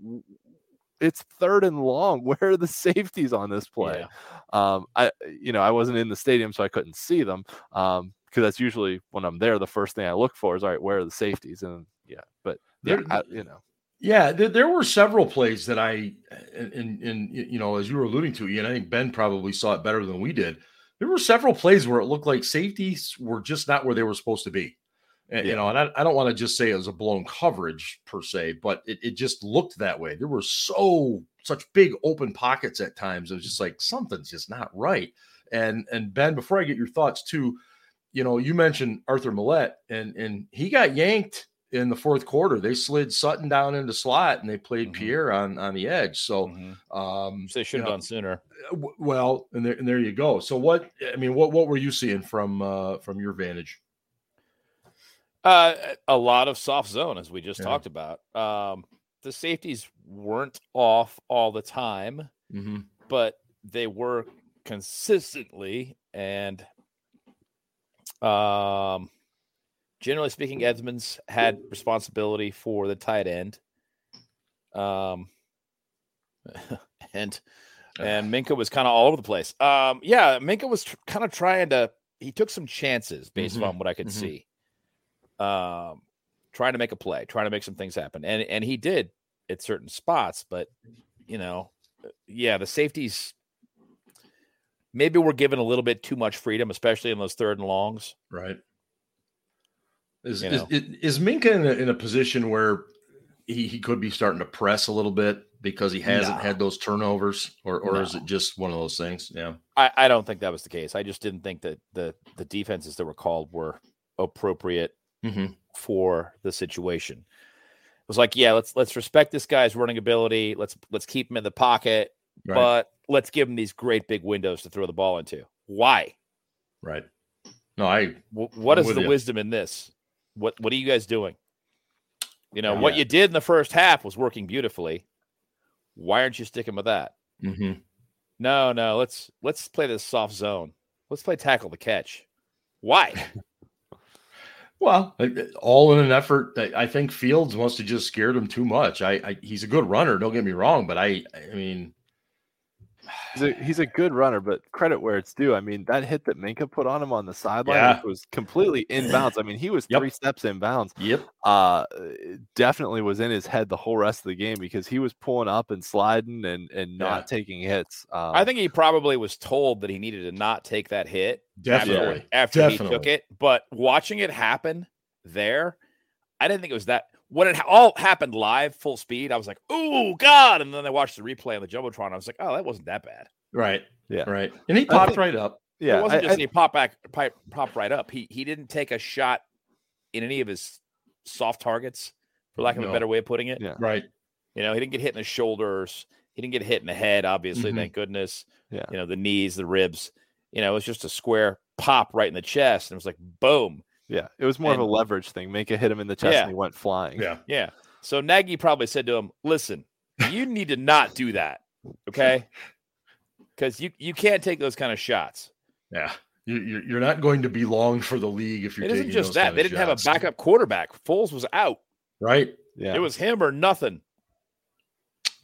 [1.01, 2.21] it's third and long.
[2.25, 4.01] Where are the safeties on this play?
[4.01, 4.07] Yeah.
[4.53, 7.44] Um, I you know I wasn't in the stadium, so I couldn't see them.
[7.73, 10.68] Um, because that's usually when I'm there, the first thing I look for is all
[10.68, 11.62] right, where are the safeties?
[11.62, 13.62] And yeah, but yeah, I, you know
[14.01, 16.13] yeah, there, there, were several plays that I,
[16.55, 19.75] and, and, you know, as you were alluding to, Ian, I think Ben probably saw
[19.75, 20.59] it better than we did.
[20.99, 24.15] There were several plays where it looked like safeties were just not where they were
[24.15, 24.77] supposed to be.
[25.31, 25.53] And, yeah.
[25.53, 28.01] You know, and I, I don't want to just say it was a blown coverage
[28.07, 30.15] per se, but it, it just looked that way.
[30.15, 33.31] There were so such big open pockets at times.
[33.31, 35.13] It was just like something's just not right.
[35.53, 37.59] And and Ben, before I get your thoughts too,
[38.13, 42.61] you know, you mentioned Arthur Maulet, and and he got yanked in the fourth quarter.
[42.61, 45.04] They slid Sutton down into slot and they played mm-hmm.
[45.04, 46.20] Pierre on on the edge.
[46.20, 46.98] So mm-hmm.
[46.98, 48.42] um, they should have you know, done sooner.
[48.72, 50.40] Uh, well, and there and there you go.
[50.40, 53.81] So what I mean, what what were you seeing from uh, from your vantage?
[55.44, 55.74] Uh,
[56.09, 57.66] a lot of soft zone, as we just yeah.
[57.66, 58.20] talked about.
[58.35, 58.85] Um,
[59.22, 62.81] the safeties weren't off all the time, mm-hmm.
[63.09, 64.26] but they were
[64.64, 66.66] consistently and
[68.20, 69.09] um
[70.01, 73.59] generally speaking, Edmunds had responsibility for the tight end.
[74.75, 75.29] Um,
[77.13, 77.39] and
[78.01, 79.55] and Minkah was kind of all over the place.
[79.61, 81.91] Um, yeah, Minkah was tr- kind of trying to.
[82.21, 83.65] He took some chances based mm-hmm.
[83.65, 84.21] on what I could mm-hmm.
[84.21, 84.47] see.
[85.39, 86.03] Um,
[86.53, 89.11] trying to make a play, trying to make some things happen, and and he did
[89.49, 90.45] at certain spots.
[90.49, 90.69] But
[91.27, 91.71] you know,
[92.27, 93.35] yeah, the safeties
[94.93, 98.15] maybe we're given a little bit too much freedom, especially in those third and longs.
[98.31, 98.59] Right.
[100.24, 100.66] Is, you know?
[100.70, 102.85] is, is Minkah in a, in a position where
[103.46, 106.42] he, he could be starting to press a little bit because he hasn't no.
[106.42, 108.00] had those turnovers, or or no.
[108.00, 109.33] is it just one of those things?
[109.35, 110.94] Yeah, I, I don't think that was the case.
[110.94, 113.81] I just didn't think that the the defenses that were called were
[114.18, 115.46] appropriate mm-hmm.
[115.74, 117.18] for the situation.
[117.18, 120.54] It was like, yeah, let's let's respect this guy's running ability.
[120.54, 122.12] Let's let's keep him in the pocket,
[122.46, 122.54] right.
[122.54, 125.44] but let's give him these great big windows to throw the ball into.
[125.66, 126.14] Why?
[126.83, 127.04] Right.
[127.76, 128.14] No, I.
[128.33, 129.09] what I'm is the you.
[129.09, 129.90] wisdom in this?
[130.38, 131.35] What what are you guys doing?
[132.55, 132.81] You know, yeah.
[132.81, 135.05] what you did in the first half was working beautifully.
[135.94, 137.14] Why aren't you sticking with that?
[137.44, 137.81] Mm-hmm.
[138.38, 140.72] No, no, let's let's play this soft zone.
[141.11, 142.24] Let's play tackle the catch.
[142.81, 143.12] Why?
[144.81, 145.16] well,
[145.61, 146.55] all in an effort.
[146.55, 149.03] That I think Fields must have just scared him too much.
[149.03, 150.18] I, I he's a good runner.
[150.18, 151.92] Don't get me wrong, but I, I mean,
[153.35, 155.55] He's a, he's a good runner, but credit where it's due.
[155.55, 158.01] I mean, that hit that Minkah put on him on the sideline yeah.
[158.05, 159.35] was completely inbounds.
[159.38, 160.01] I mean, he was yep.
[160.01, 160.90] three steps inbounds.
[160.99, 161.23] Yep.
[161.44, 161.85] Uh,
[162.55, 165.49] definitely was in his head the whole rest of the game because he was pulling
[165.49, 167.37] up and sliding and and not yeah.
[167.38, 168.07] taking hits.
[168.12, 171.42] Um, I think he probably was told that he needed to not take that hit.
[171.61, 172.27] Definitely.
[172.33, 172.87] After, after definitely.
[172.87, 174.87] he took it, but watching it happen
[175.25, 175.77] there,
[176.40, 179.47] I didn't think it was that when it all happened live, full speed, I was
[179.47, 182.12] like, "Oh God!" And then I watched the replay on the jumbotron.
[182.12, 183.83] I was like, "Oh, that wasn't that bad." Right.
[184.09, 184.29] Yeah.
[184.29, 184.53] Right.
[184.69, 185.62] And he popped think, right up.
[185.79, 185.99] Yeah.
[185.99, 188.11] It wasn't just I, he popped back, pop, pop right up.
[188.11, 189.43] He he didn't take a shot
[190.12, 190.81] in any of his
[191.25, 192.12] soft targets,
[192.55, 192.88] for lack of no.
[192.88, 193.61] a better way of putting it.
[193.61, 193.75] Yeah.
[193.79, 194.05] Right.
[194.55, 196.07] You know, he didn't get hit in the shoulders.
[196.35, 197.25] He didn't get hit in the head.
[197.25, 197.79] Obviously, mm-hmm.
[197.79, 198.45] thank goodness.
[198.71, 198.87] Yeah.
[198.91, 200.12] You know, the knees, the ribs.
[200.53, 203.07] You know, it was just a square pop right in the chest, and it was
[203.07, 203.83] like boom.
[204.09, 205.53] Yeah, it was more and, of a leverage thing.
[205.53, 206.42] Make a hit him in the chest, yeah.
[206.42, 207.21] and he went flying.
[207.21, 207.71] Yeah, yeah.
[208.01, 209.85] So Nagy probably said to him, "Listen,
[210.31, 211.61] you need to not do that,
[212.09, 212.47] okay?
[213.55, 215.51] Because you you can't take those kind of shots."
[215.92, 216.11] Yeah,
[216.47, 218.87] you, you're not going to be long for the league if you're.
[218.87, 220.05] It isn't just that they didn't shots.
[220.05, 220.90] have a backup quarterback.
[221.05, 221.81] Foles was out.
[222.21, 222.55] Right.
[222.77, 222.94] Yeah.
[222.94, 224.01] It was him or nothing.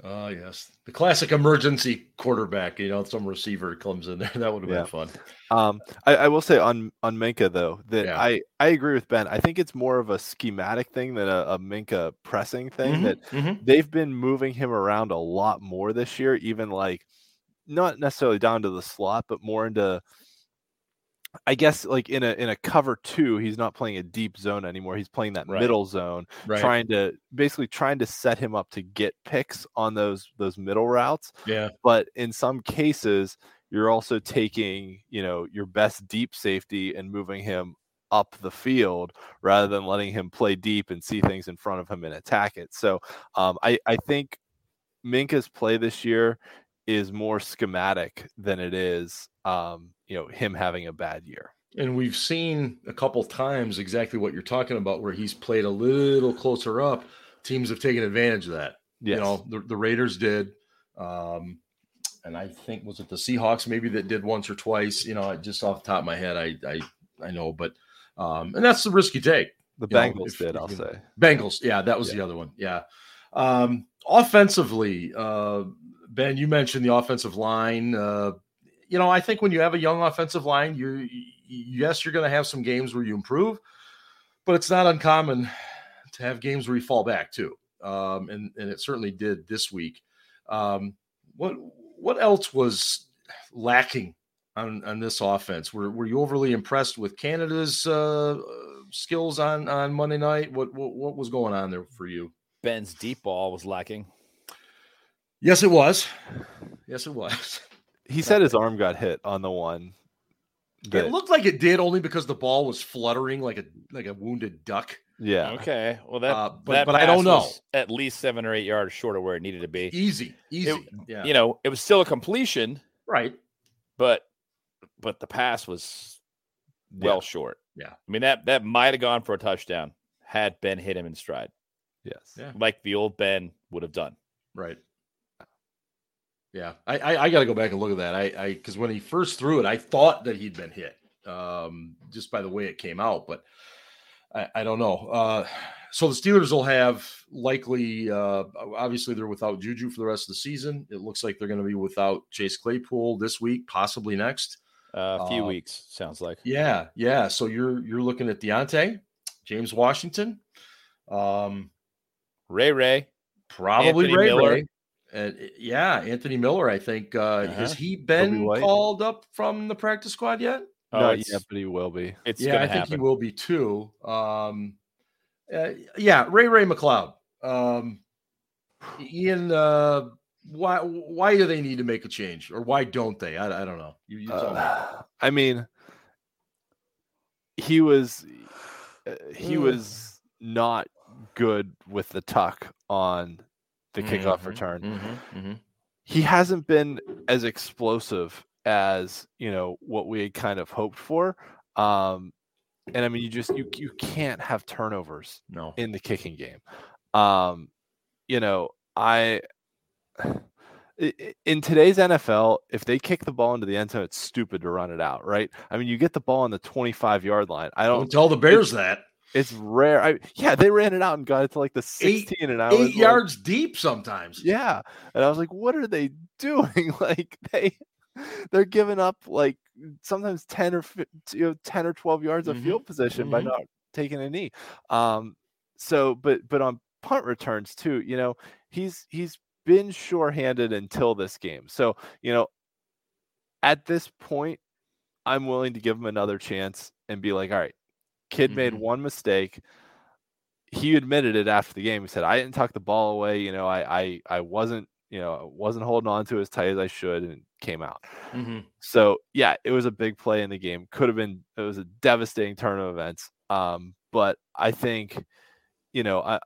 [0.06, 0.70] Oh, uh, yes.
[0.84, 4.30] The classic emergency quarterback, you know, some receiver comes in there.
[4.34, 4.82] That would have yeah.
[4.82, 5.08] been fun.
[5.50, 8.20] Um, I, I, will say on on Minkah though that yeah.
[8.20, 9.26] I I agree with Ben.
[9.28, 12.94] I think it's more of a schematic thing than a, a Minkah pressing thing.
[12.94, 13.64] Mm-hmm, that mm-hmm.
[13.64, 17.06] they've been moving him around a lot more this year, even like
[17.66, 20.02] not necessarily down to the slot, but more into
[21.46, 24.64] I guess like in a in a cover two, he's not playing a deep zone
[24.64, 24.96] anymore.
[24.96, 25.60] He's playing that Right.
[25.60, 26.60] middle zone, Right.
[26.60, 30.86] trying to basically trying to set him up to get picks on those those middle
[30.88, 31.32] routes.
[31.46, 31.70] Yeah.
[31.82, 33.36] But in some cases,
[33.70, 37.74] you're also taking you know your best deep safety and moving him
[38.10, 41.88] up the field rather than letting him play deep and see things in front of
[41.88, 42.72] him and attack it.
[42.72, 43.00] So
[43.34, 44.38] um, I I think
[45.04, 46.38] Minkah's play this year
[46.86, 51.50] is more schematic than it is um, you know him having a bad year.
[51.76, 55.70] And we've seen a couple times exactly what you're talking about, where he's played a
[55.70, 57.04] little closer up.
[57.42, 58.74] Teams have taken advantage of that.
[59.00, 59.16] Yes.
[59.16, 60.52] You know, the, the Raiders did.
[60.96, 61.58] Um,
[62.24, 65.04] and I think was it the Seahawks maybe that did once or twice.
[65.04, 66.80] You know, just off the top of my head, I I
[67.22, 67.72] I know, but
[68.16, 69.48] um, and that's the risk you take.
[69.78, 70.98] the you know, Bengals if- did, I'll say.
[71.20, 72.18] Bengals, yeah, that was Yeah.
[72.18, 72.52] the other one.
[72.56, 72.82] Yeah.
[73.32, 75.64] Um, offensively, uh,
[76.14, 77.94] Ben, you mentioned the offensive line.
[77.94, 78.32] Uh,
[78.88, 81.04] you know, I think when you have a young offensive line, you're
[81.48, 83.58] yes, you're going to have some games where you improve,
[84.44, 85.48] but it's not uncommon
[86.12, 87.56] to have games where you fall back too.
[87.82, 90.00] Um, and and it certainly did this week.
[90.48, 90.94] Um,
[91.36, 91.54] what
[91.96, 93.06] what else was
[93.52, 94.14] lacking
[94.56, 95.74] on on this offense?
[95.74, 98.38] Were were you overly impressed with Canada's uh,
[98.90, 100.52] skills on on Monday night?
[100.52, 102.32] What, what what was going on there for you?
[102.62, 104.06] Ben's deep ball was lacking.
[105.44, 106.08] Yes, it was.
[106.88, 107.60] Yes, it was.
[108.06, 109.94] He said his arm got hit on the one.
[110.90, 114.06] that- It looked like it did only because the ball was fluttering like a like
[114.06, 114.98] a wounded duck.
[115.18, 115.52] yeah.
[115.52, 115.98] Okay.
[116.06, 117.36] Well, that, Uh, but- that but I don't know.
[117.38, 119.88] was At least seven or eight yards short of where it needed to be.
[119.92, 120.86] Easy, easy.
[121.08, 123.34] yeah, You know, it was still a completion, right.
[123.96, 124.26] but
[125.00, 126.20] but the pass was
[126.90, 127.20] well Yeah.
[127.20, 127.58] short.
[127.76, 127.90] Yeah.
[127.92, 131.14] I mean that that might have gone for a touchdown had Ben hit him in
[131.14, 131.50] stride,
[132.02, 132.34] Yes.
[132.38, 132.52] Yeah.
[132.54, 134.16] like the old Ben would have done.
[134.54, 134.78] Right.
[136.54, 138.14] Yeah, I I, I got to go back and look at that.
[138.14, 141.96] I I because when he first threw it, I thought that he'd been hit, um,
[142.10, 143.26] just by the way it came out.
[143.26, 143.42] But
[144.34, 145.08] I, I don't know.
[145.08, 145.46] Uh,
[145.90, 148.44] so the Steelers will have likely, uh,
[148.76, 150.86] obviously they're without Juju for the rest of the season.
[150.90, 154.58] It looks like they're going to be without Chase Claypool this week, possibly next.
[154.92, 156.38] Uh, a few Uh, weeks sounds like.
[156.44, 157.26] Yeah, yeah.
[157.28, 159.00] So you're you're looking at Diontae,
[159.44, 160.38] James Washington,
[161.10, 161.70] um,
[162.48, 163.08] Ray Ray.
[163.48, 164.50] probably Anthony Ray Miller.
[164.50, 164.66] Ray.
[165.14, 166.68] And yeah, Anthony Miller.
[166.68, 167.74] I think uh, has Uh-huh.
[167.78, 170.62] he been called up from the practice squad yet?
[170.92, 172.16] Oh, Not it's, yet, but he will be.
[172.24, 173.92] it's yeah, gonna I think he will be too.
[174.04, 174.74] Um,
[175.52, 177.14] uh, yeah, Ray Ray McCloud.
[177.42, 178.00] Um,
[179.00, 180.08] Ian, uh,
[180.50, 183.36] why why do they need to make a change, or why don't they?
[183.36, 183.94] I, I don't know.
[184.08, 184.58] You, you tell me.
[184.58, 185.66] Uh, I mean,
[187.56, 188.26] he was
[189.06, 189.62] uh, he Mm.
[189.62, 190.88] was not
[191.34, 193.40] good with the tuck on
[193.94, 194.82] the kickoff Mhm, return.
[194.82, 195.60] mhm, mhm.
[196.04, 201.36] He hasn't been as explosive as you know what we had kind of hoped for.
[201.76, 202.32] Um,
[202.92, 205.72] and I mean, you just you you can't have turnovers No.
[205.76, 206.58] in the kicking game.
[207.14, 207.68] Um,
[208.28, 209.40] you know, I
[210.24, 210.34] i-
[211.00, 214.62] i- in today's NFL, if they kick the ball into the end zone, it's stupid
[214.62, 215.50] to run it out, right?
[215.70, 217.70] I mean, you get the ball on the 25 yard line.
[217.76, 218.10] I Don't don't.
[218.10, 219.00] tell the Bears that.
[219.34, 220.02] It's rare.
[220.02, 222.72] I yeah, they ran it out and got it to like the 16, and I
[222.74, 224.44] was Eight like, yards deep sometimes.
[224.44, 224.82] yeah,
[225.14, 226.92] and I was like, what are they doing?
[227.00, 227.76] like they
[228.50, 229.58] they're giving up like
[230.02, 230.82] sometimes 10 or
[231.32, 233.44] you know 10 or 12 yards of Mhm, field position by mhm.
[233.44, 233.60] not
[233.92, 234.50] taking a knee.
[234.90, 235.34] Um
[235.78, 238.34] so but but on punt returns too, you know,
[238.70, 241.68] he's he's been sure-handed until this game.
[241.68, 242.46] So, you know,
[243.62, 244.60] at this point
[245.26, 247.74] I'm willing to give him another chance and be like, all right,
[248.30, 248.74] kid made Mhm.
[248.74, 249.60] one mistake.
[250.72, 252.02] He admitted it after the game.
[252.02, 253.40] He said, I didn't tuck the ball away.
[253.40, 256.68] You know, I I I wasn't, you know, wasn't holding on to it as tight
[256.68, 258.02] as I should and came out.
[258.32, 258.72] Mhm.
[258.80, 260.88] So yeah, it was a big play in the game.
[260.90, 263.30] Could have been it was a devastating turn of events.
[263.50, 265.24] Um, but I think,
[265.92, 266.40] you know, I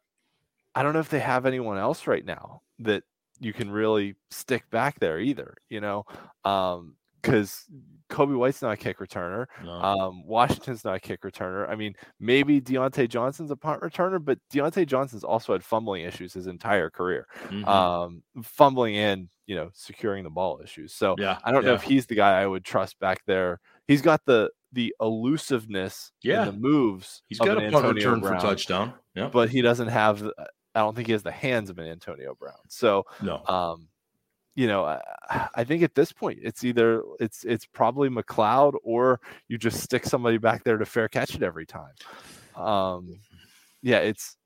[0.75, 3.05] I don't know if they have anyone else right now that
[3.41, 6.05] you can really stick back there either, you know.
[6.45, 7.65] Um, because
[8.09, 9.47] Kobe White's not a kick returner.
[9.65, 9.71] No.
[9.73, 11.69] Um, Washington's not a kick returner.
[11.69, 16.33] I mean, maybe Diontae Johnson's a punt returner, but Diontae Johnson's also had fumbling issues
[16.33, 17.27] his entire career.
[17.49, 17.67] Mhm.
[17.67, 20.95] Um, fumbling and you know securing the ball issues.
[20.95, 23.61] So yeah, I don't know if he's the guy I would trust back there.
[23.87, 26.41] He's got the the elusiveness, Yeah.
[26.47, 27.23] in the moves.
[27.27, 28.93] He's got a punt Antonio return for touchdown.
[29.15, 30.23] Yeah, but he doesn't have.
[30.75, 32.59] I don't think he has the hands of an Antonio Brown.
[32.69, 33.43] So no.
[33.47, 33.89] um,
[34.59, 35.01] you know, I,
[35.55, 40.05] I think at this point it's either it's it's probably McCloud or you just stick
[40.05, 41.93] somebody back there to fair catch it every time.
[42.57, 43.21] Um,
[43.83, 44.37] yeah, it's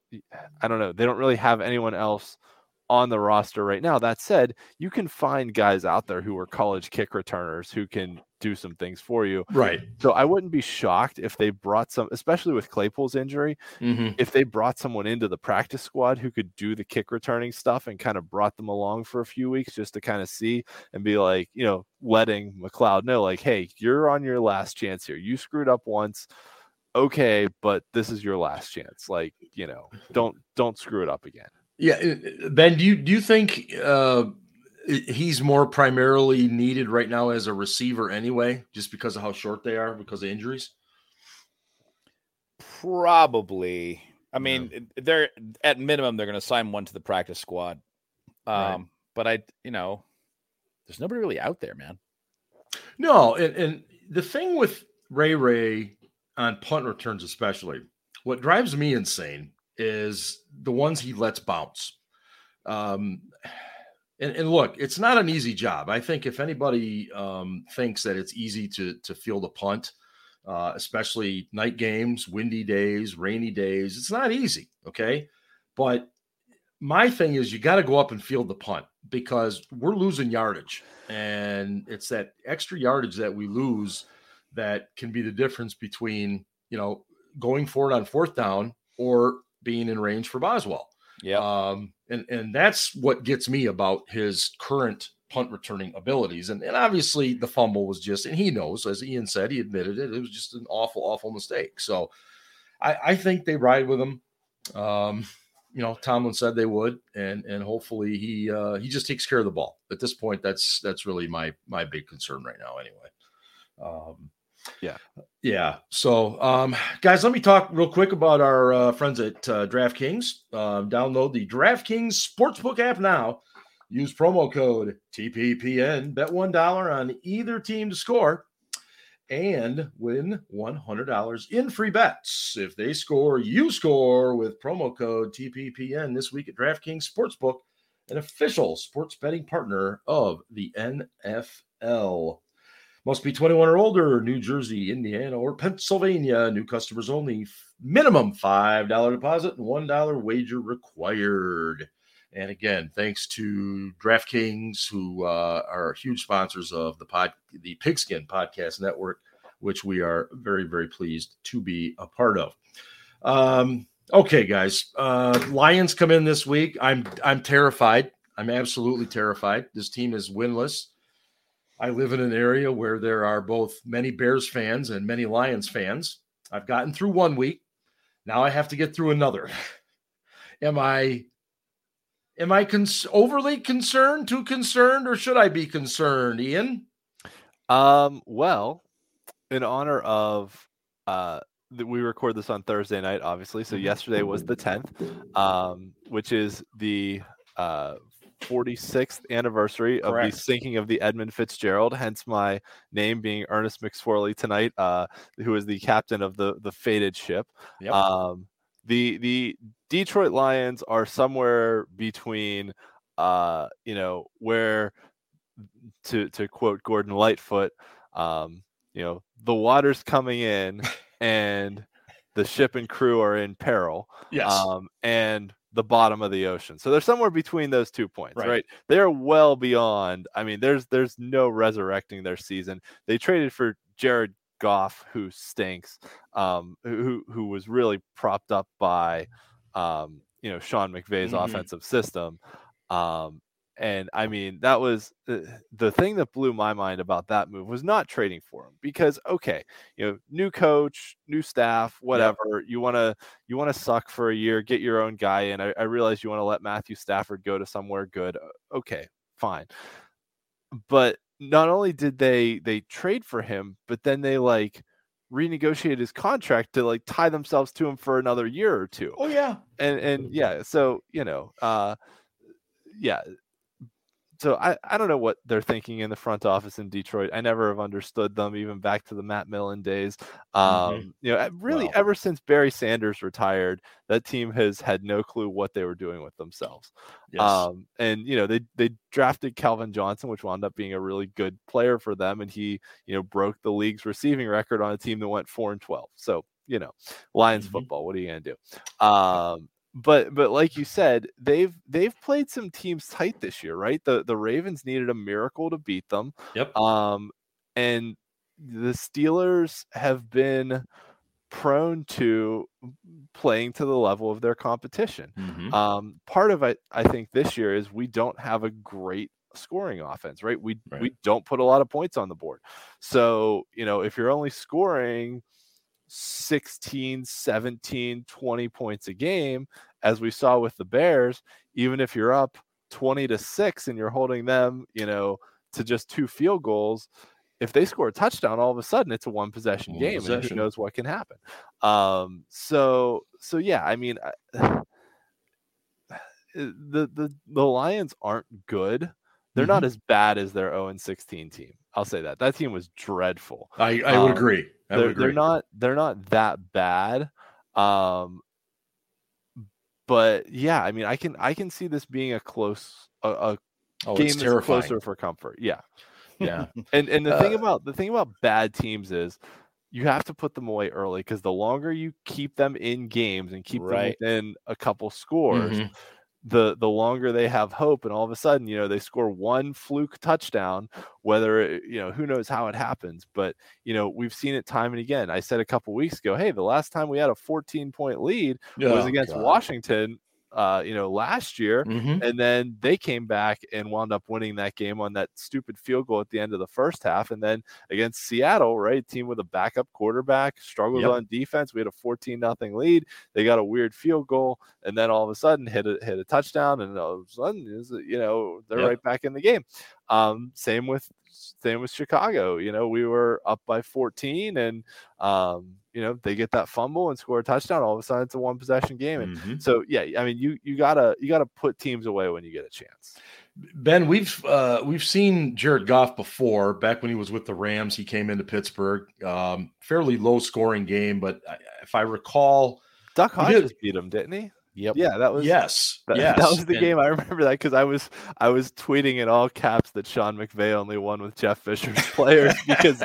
[0.60, 0.92] I don't know.
[0.92, 2.36] They don't really have anyone else
[2.90, 3.98] on the roster right now.
[3.98, 8.20] That said, you can find guys out there who are college kick returners who can
[8.42, 9.44] do some things for you.
[9.52, 9.80] Right.
[10.00, 14.08] So I wouldn't be shocked if they brought some, especially with Claypool's injury, Mm-hmm.
[14.18, 17.86] if they brought someone into the practice squad who could do the kick returning stuff
[17.86, 20.64] and kind of brought them along for a few weeks just to kind of see
[20.92, 25.06] and be like, you know, letting McCloud know, like, hey, you're on your last chance
[25.06, 25.16] here.
[25.16, 26.26] You screwed up once.
[26.94, 29.08] Okay, but this is your last chance.
[29.08, 31.48] Like, you know, don't don't screw it up again.
[31.78, 34.24] Yeah, uh, Ben, do you do you think uh,
[34.86, 39.62] he's more primarily needed right now as a receiver anyway, just because of how short
[39.62, 40.70] they are because of injuries?
[42.80, 44.02] Probably.
[44.32, 45.28] I mean, they're
[45.62, 47.80] at minimum they're going to sign one to the practice squad.
[48.46, 48.80] Um, Right.
[49.14, 50.04] but I, you know,
[50.86, 51.98] there's nobody really out there, man.
[52.98, 55.96] No, and, and the thing with Ray Ray
[56.36, 57.82] on punt returns, especially,
[58.24, 61.98] what drives me insane is the ones he lets bounce.
[62.66, 63.22] Um,
[64.22, 65.90] and, and look, it's not an easy job.
[65.90, 69.92] I think if anybody um, thinks that it's easy to to field a punt,
[70.46, 74.70] uh, especially night games, windy days, rainy days, it's not easy.
[74.86, 75.28] Okay,
[75.76, 76.08] but
[76.80, 80.30] my thing is you got to go up and field the punt because we're losing
[80.30, 84.06] yardage and it's that extra yardage that we lose
[84.52, 87.04] that can be the difference between you know
[87.38, 90.88] going for it on fourth down or being in range for Boswell.
[91.22, 91.38] Yeah.
[91.38, 96.50] Um, and and that's what gets me about his current punt returning abilities.
[96.50, 99.98] And and obviously the fumble was just, and he knows, as Ian said, he admitted
[99.98, 100.12] it.
[100.12, 101.80] It was just an awful, awful mistake.
[101.80, 102.10] So
[102.80, 104.20] I, I think they ride with him.
[104.74, 105.26] Um,
[105.72, 109.38] you know, Tomlin said they would, and and hopefully he uh, he just takes care
[109.38, 109.78] of the ball.
[109.90, 112.76] At this point, that's that's really my my big concern right now.
[112.76, 113.08] Anyway,
[113.82, 114.30] um,
[114.80, 114.96] Yeah.
[115.42, 115.76] yeah.
[115.90, 120.26] So, um, guys, let me talk real quick about our uh, friends at uh, DraftKings.
[120.52, 123.40] Uh, download the DraftKings Sportsbook app now.
[123.88, 126.14] Use promo code TPPN.
[126.14, 128.46] Bet one dollar on either team to score,
[129.28, 132.56] and win one hundred dollars in free bets.
[132.56, 137.58] If they score, you score with promo code TPPN this week at DraftKings Sportsbook,
[138.08, 142.38] an official sports betting partner of the NFL.
[143.04, 146.50] Must be 21 or older, New Jersey, Indiana, or Pennsylvania.
[146.52, 147.46] New customers only.
[147.80, 151.88] Minimum $5 deposit and $1 wager required.
[152.32, 158.26] And again, thanks to DraftKings, who uh, are huge sponsors of the pod, the Pigskin
[158.26, 159.18] Podcast Network,
[159.58, 162.56] which we are very, very pleased to be a part of.
[163.22, 166.78] Um, okay, guys, uh, Lions come in this week.
[166.80, 168.12] I'm I'm terrified.
[168.38, 169.66] I'm absolutely terrified.
[169.74, 170.86] This team is winless.
[171.80, 175.68] I live in an area where there are both many Bears fans and many Lions
[175.68, 176.20] fans.
[176.50, 177.62] I've gotten through one week.
[178.26, 179.50] Now I have to get through another.
[180.62, 181.24] am I
[182.38, 186.86] am I cons- overly concerned, too concerned, or should I be concerned, Ian?
[187.68, 188.84] Um, well,
[189.50, 190.68] in honor of
[191.06, 191.40] uh
[191.84, 193.64] we record this on Thursday night, obviously.
[193.64, 194.90] So yesterday was the 10th,
[195.36, 197.22] um, which is the
[197.56, 197.94] uh
[198.42, 200.34] 46th anniversary of Correct.
[200.34, 202.60] the sinking of the Edmund Fitzgerald, hence my
[202.92, 205.06] name being Ernest McSorley tonight, uh,
[205.38, 207.46] who is the captain of the the fated ship.
[207.80, 207.92] Yep.
[207.92, 208.46] Um,
[208.84, 209.56] the the
[209.90, 212.72] Detroit Lions are somewhere between,
[213.18, 214.92] uh, you know, where
[216.04, 217.72] to to quote Gordon Lightfoot,
[218.14, 218.62] um,
[218.94, 220.80] you know, the water's coming in
[221.20, 221.84] and
[222.34, 224.50] the ship and crew are in peril Yes.
[224.50, 226.78] um, and the bottom of the ocean.
[226.78, 228.48] So they're somewhere between those two points, Right.
[228.48, 228.64] right.
[228.88, 230.28] They're well beyond.
[230.34, 232.80] I mean, there's there's no resurrecting their season.
[233.06, 235.98] They traded for Jared Goff, who stinks,
[236.34, 239.26] um, who who was really propped up by,
[239.74, 241.44] um, you know, Sean McVay's Mhm.
[241.44, 242.38] offensive system.
[242.90, 243.40] Um,
[243.78, 245.38] and I mean, that was uh,
[245.72, 249.18] the thing that blew my mind about that move was not trading for him because
[249.26, 249.64] okay,
[249.96, 252.62] you know, new coach, new staff, whatever.
[252.66, 253.16] You want to
[253.48, 255.60] you want to suck for a year, get your own guy in.
[255.60, 258.36] I, I realize you want to let Matthew Stafford go to somewhere good.
[258.74, 259.08] Okay,
[259.38, 259.66] fine.
[260.88, 264.82] But not only did they they trade for him, but then they like
[265.32, 269.28] renegotiated his contract to like tie themselves to him for another year or two oh
[269.28, 269.56] yeah.
[269.78, 271.96] and and yeah so you know uh
[272.98, 273.22] yeah
[274.42, 277.30] so I, I don't know what they're thinking in the front office in Detroit.
[277.32, 280.16] I never have understood them, even back to the Matt Millen days.
[280.54, 281.94] Um, You know, really, Wow.
[281.94, 286.22] ever since Barry Sanders retired, that team has had no clue what they were doing
[286.22, 286.92] with themselves.
[287.32, 287.68] Yes.
[287.68, 291.26] Um, and you know, they they drafted Calvin Johnson, which wound up being a really
[291.28, 294.98] good player for them, and he you know broke the league's receiving record on a
[294.98, 296.10] team that went four and twelve.
[296.16, 296.92] So you know,
[297.34, 297.66] Lions Mhm.
[297.66, 298.04] football.
[298.06, 298.56] What are you gonna do?
[299.00, 304.02] Um, but but like you said, they've they've played some teams tight this year, right?
[304.04, 306.32] The the Ravens needed a miracle to beat them.
[306.54, 306.76] Yep.
[306.76, 307.30] Um,
[307.76, 308.16] and
[308.58, 310.84] the Steelers have been
[311.50, 312.66] prone to
[313.34, 315.34] playing to the level of their competition.
[315.36, 315.72] Mhm.
[315.72, 320.00] Um, part of it, I think, this year is we don't have a great scoring
[320.00, 320.60] offense, right?
[320.60, 321.06] We Right.
[321.06, 322.60] we don't put a lot of points on the board.
[323.00, 325.42] So, you know, if you're only scoring
[326.14, 329.66] 16, 17, 20 points a game,
[330.02, 331.42] as we saw with the Bears,
[331.74, 332.58] even if you're up
[332.90, 335.38] 20 to 6 and you're holding them, you know,
[335.72, 337.08] to just two field goals,
[337.60, 340.16] if they score a touchdown, all of a sudden it's a one possession One game,
[340.16, 340.50] and possession.
[340.58, 341.38] who knows what can happen.
[341.80, 344.18] Um, so so yeah, I mean,
[344.52, 344.82] I-
[346.54, 349.10] the the the Lions aren't good.
[349.54, 351.74] They're not as bad as their 0 and 16 team.
[351.94, 352.38] I'll say that.
[352.38, 353.70] That team was dreadful.
[353.78, 354.70] I, I would Um, agree.
[354.90, 355.18] I they're, would agree.
[355.18, 357.30] they're not they're not that bad.
[357.74, 358.40] Um
[360.06, 363.58] but yeah, I mean I can I can see this being a close a, a
[364.06, 365.58] oh, game that's closer for comfort.
[365.60, 365.80] Yeah.
[366.38, 366.66] Yeah.
[366.92, 369.38] And and the thing Uh, about the thing about bad teams is
[369.92, 373.52] you have to put them away early because the longer you keep them in games
[373.54, 373.90] and keep Right.
[373.90, 375.94] them within a couple scores, Mhm.
[376.44, 379.30] The the longer they have hope and all of a sudden you know they score
[379.30, 380.88] one fluke touchdown
[381.22, 384.66] whether it, you know who knows how it happens but you know we've seen it
[384.66, 387.30] time and again i said a couple weeks ago hey the last time we had
[387.30, 389.42] a 14 point lead was Oh, against God.
[389.42, 390.18] washington
[390.54, 392.22] uh you know last year Mhm.
[392.22, 396.06] and then they came back and wound up winning that game on that stupid field
[396.06, 397.30] goal at the end of the first half.
[397.30, 401.10] And then against Seattle, right, team with a backup quarterback, struggled Yep.
[401.10, 401.72] on defense.
[401.74, 403.04] We had a 14 nothing lead.
[403.34, 406.18] They got a weird field goal, and then all of a sudden hit a hit
[406.18, 408.88] a touchdown, and all of a sudden is you know they're Yep.
[408.88, 409.64] right back in the game.
[410.08, 412.56] Um, same with same with Chicago.
[412.58, 414.84] You know, we were up by 14, and
[415.20, 417.82] um, you know they get that fumble and score a touchdown.
[417.82, 419.62] All of a sudden, it's a one possession game, and Mhm.
[419.62, 422.64] so yeah, I mean you you gotta you gotta put teams away when you get
[422.64, 423.16] a chance.
[423.56, 426.72] Ben, we've uh, we've seen Jared Goff before.
[426.72, 429.02] Back when he was with the Rams, he came into Pittsburgh.
[429.22, 431.42] Um, fairly low scoring game, but
[431.82, 432.80] if I recall,
[433.14, 433.32] Duck.
[433.32, 434.50] Hodges beat him, didn't he?
[434.74, 434.96] Yep.
[434.96, 436.98] Yeah, that was yes, That, yes, that was the and- game.
[436.98, 438.08] I remember that because I was
[438.38, 442.54] I was tweeting in all caps that Sean McVay only won with Jeff Fisher's players
[442.66, 443.02] because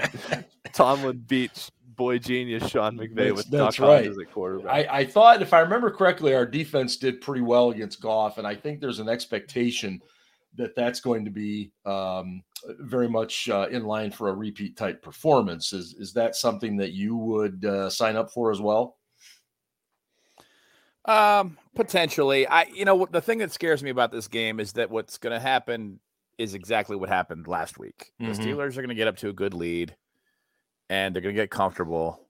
[0.73, 4.05] Tomlin beat boy genius Sean McVay That's- with that's Duck right.
[4.05, 4.71] Hodges at quarterback.
[4.89, 8.45] I, I thought, if I remember correctly, our defense did pretty well against Goff, and
[8.45, 10.01] I think there's an expectation
[10.55, 12.41] that that's going to be um,
[12.79, 15.73] very much uh, in line for a repeat type performance.
[15.73, 18.96] Is is that something that you would uh, sign up for as well?
[21.07, 22.45] Um, potentially.
[22.47, 25.33] I you know the thing that scares me about this game is that what's going
[25.33, 25.99] to happen
[26.37, 28.11] is exactly what happened last week.
[28.21, 28.35] Mhm.
[28.35, 29.95] The Steelers are going to get up to a good lead
[30.89, 32.27] and they're going to get comfortable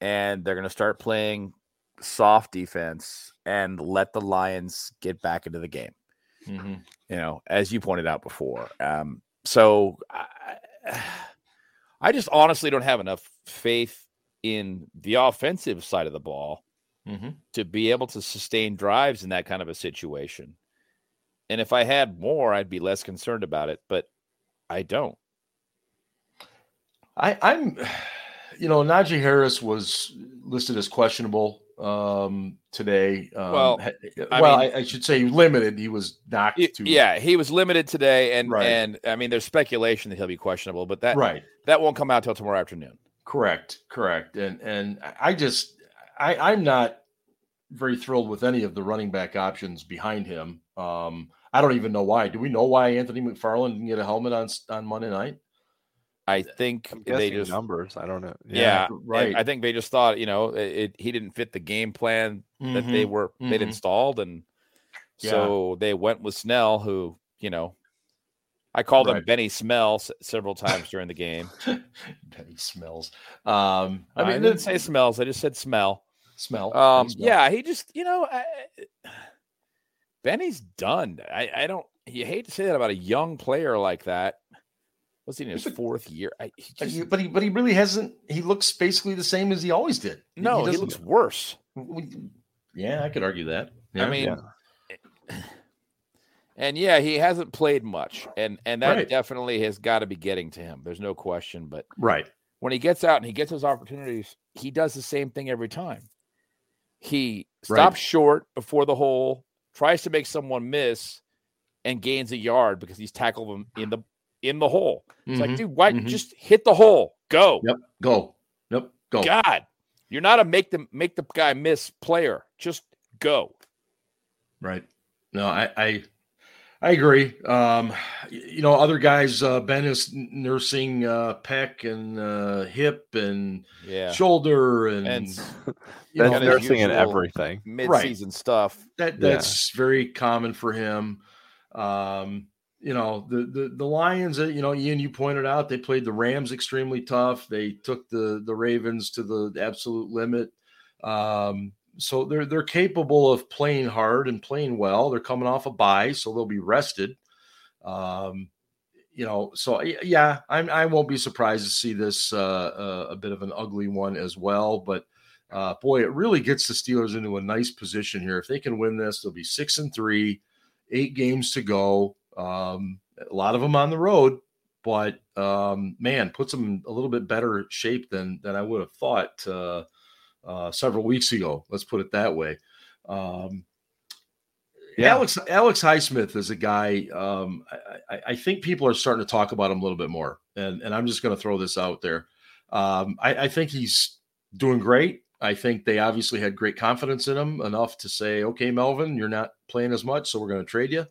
[0.00, 1.52] and they're going to start playing
[2.00, 5.92] soft defense and let the Lions get back into the game.
[7.08, 8.68] you know, as you pointed out before.
[8.78, 11.00] Um, so I,
[12.00, 14.06] I just honestly don't have enough faith
[14.42, 16.62] in the offensive side of the ball
[17.06, 17.28] Mm-hmm.
[17.52, 20.56] to be able to sustain drives in that kind of a situation.
[21.48, 24.08] And if I had more, I'd be less concerned about it, but
[24.68, 25.16] I don't.
[27.16, 27.78] I, I'm,
[28.58, 33.30] you know, Najee Harris was listed as questionable um, today.
[33.36, 33.80] Um, Well,
[34.30, 35.78] I well, mean- I, I should say limited.
[35.78, 38.66] He was knocked to Yeah, he was limited today, and Right.
[38.66, 41.42] and I mean, there's speculation that he'll be questionable, but that right.
[41.66, 42.98] that won't come out till tomorrow afternoon.
[43.24, 45.74] Correct, correct, and and I just
[46.18, 46.98] I I'm not
[47.70, 50.62] very thrilled with any of the running back options behind him.
[50.76, 52.28] Um, I don't even know why.
[52.28, 55.38] Do we know why Anthony McFarland didn't get a helmet on on Monday night?
[56.26, 57.96] I think they just numbers.
[57.96, 58.36] I don't know.
[58.48, 59.36] yeah, right.
[59.36, 62.44] I think they just thought you know it, it, he didn't fit the game plan
[62.72, 63.62] that they Mhm, were they'd mhm.
[63.62, 64.44] installed, and
[65.22, 65.52] Yeah.
[65.52, 67.76] so they went with Snell, who you know,
[68.74, 71.52] I called him Benny Smell several times during the game.
[72.24, 73.12] Benny smells.
[73.46, 76.05] Um, I, I didn't say smells; I just said smell.
[76.36, 76.76] Smell.
[76.76, 77.26] Um, smell.
[77.26, 78.44] yeah, he just you know, I,
[80.22, 81.20] Benny's done.
[81.28, 81.86] I, I don't.
[82.06, 84.36] You hate to say that about a young player like that.
[85.26, 86.30] Was he in his He's a- fourth year?
[86.38, 88.14] I, he But just- he, but he but he really hasn't.
[88.28, 90.22] He looks basically the same as he always did.
[90.36, 91.56] no, he, doesn't- looks worse.
[92.74, 93.70] Yeah, I could argue that.
[93.94, 94.08] I Yeah.
[94.08, 94.36] mean,
[96.56, 99.08] and yeah, he hasn't played much, and and that Right.
[99.08, 100.82] definitely has got to be getting to him.
[100.84, 101.66] There's no question.
[101.66, 102.30] But right.
[102.60, 105.68] when he gets out and he gets those opportunities, he does the same thing every
[105.68, 106.02] time.
[107.00, 107.76] He Right.
[107.76, 109.44] stops short before the hole,
[109.74, 111.20] tries to make someone miss,
[111.84, 113.98] and gains a yard because he's tackled them in the
[114.42, 115.04] in the hole.
[115.26, 115.56] It's like, Mhm.
[115.56, 116.06] dude, why mhm.
[116.06, 117.16] just hit the hole?
[117.30, 117.60] Go.
[117.64, 117.76] Yep.
[118.02, 118.36] Go.
[118.70, 118.90] Yep.
[119.10, 119.22] Go.
[119.22, 119.66] God.
[120.08, 122.44] You're not a make the make the guy miss player.
[122.58, 122.84] Just
[123.18, 123.56] go.
[124.60, 124.84] Right.
[125.32, 126.04] No, I, I
[126.86, 127.34] I agree.
[127.44, 127.92] Um,
[128.30, 134.12] you know, other guys, uh, Ben is nursing uh, pec and uh, hip and Yeah.
[134.12, 135.42] shoulder and, And you
[136.22, 137.60] That's know, nursing and everything.
[137.64, 138.78] Mid-season stuff.
[138.98, 139.30] that Yeah.
[139.30, 141.22] that's very common for him.
[141.74, 142.46] Um,
[142.78, 146.04] you know, the the the Lions, uh, you know, Ian, you pointed out they played
[146.04, 147.48] the Rams extremely tough.
[147.48, 150.52] They took the the Ravens to the absolute limit.
[151.02, 155.10] Um, so they're they're capable of playing hard and playing well.
[155.10, 157.16] They're coming off a bye, so they'll be rested.
[157.84, 158.48] Um,
[159.12, 163.16] you know, so yeah, I'm I won't be surprised to see this uh, uh, a
[163.16, 164.78] bit of an ugly one as well.
[164.78, 165.06] But
[165.50, 168.38] uh, boy, it really gets the Steelers into a nice position here.
[168.38, 170.40] If they can win this, they'll be six and three,
[170.90, 172.16] eight games to go.
[172.36, 174.38] Um, a lot of them on the road,
[174.82, 178.80] but um, man, puts them in a little bit better shape than than I would
[178.80, 179.84] have thought uh,
[180.46, 181.64] uh, several weeks ago.
[181.68, 182.58] Let's put it that way.
[183.08, 183.64] Um,
[184.98, 185.14] Yeah.
[185.14, 187.08] Alex Alex Highsmith is a guy.
[187.12, 187.76] Um, I,
[188.14, 190.80] I, I think people are starting to talk about him a little bit more, and
[190.80, 192.26] and I'm just going to throw this out there.
[192.72, 194.18] Um, I, I think he's
[194.56, 195.22] doing great.
[195.38, 199.28] I think they obviously had great confidence in him enough to say, "Okay, Melvin, you're
[199.28, 201.04] not playing as much, so we're going to trade you."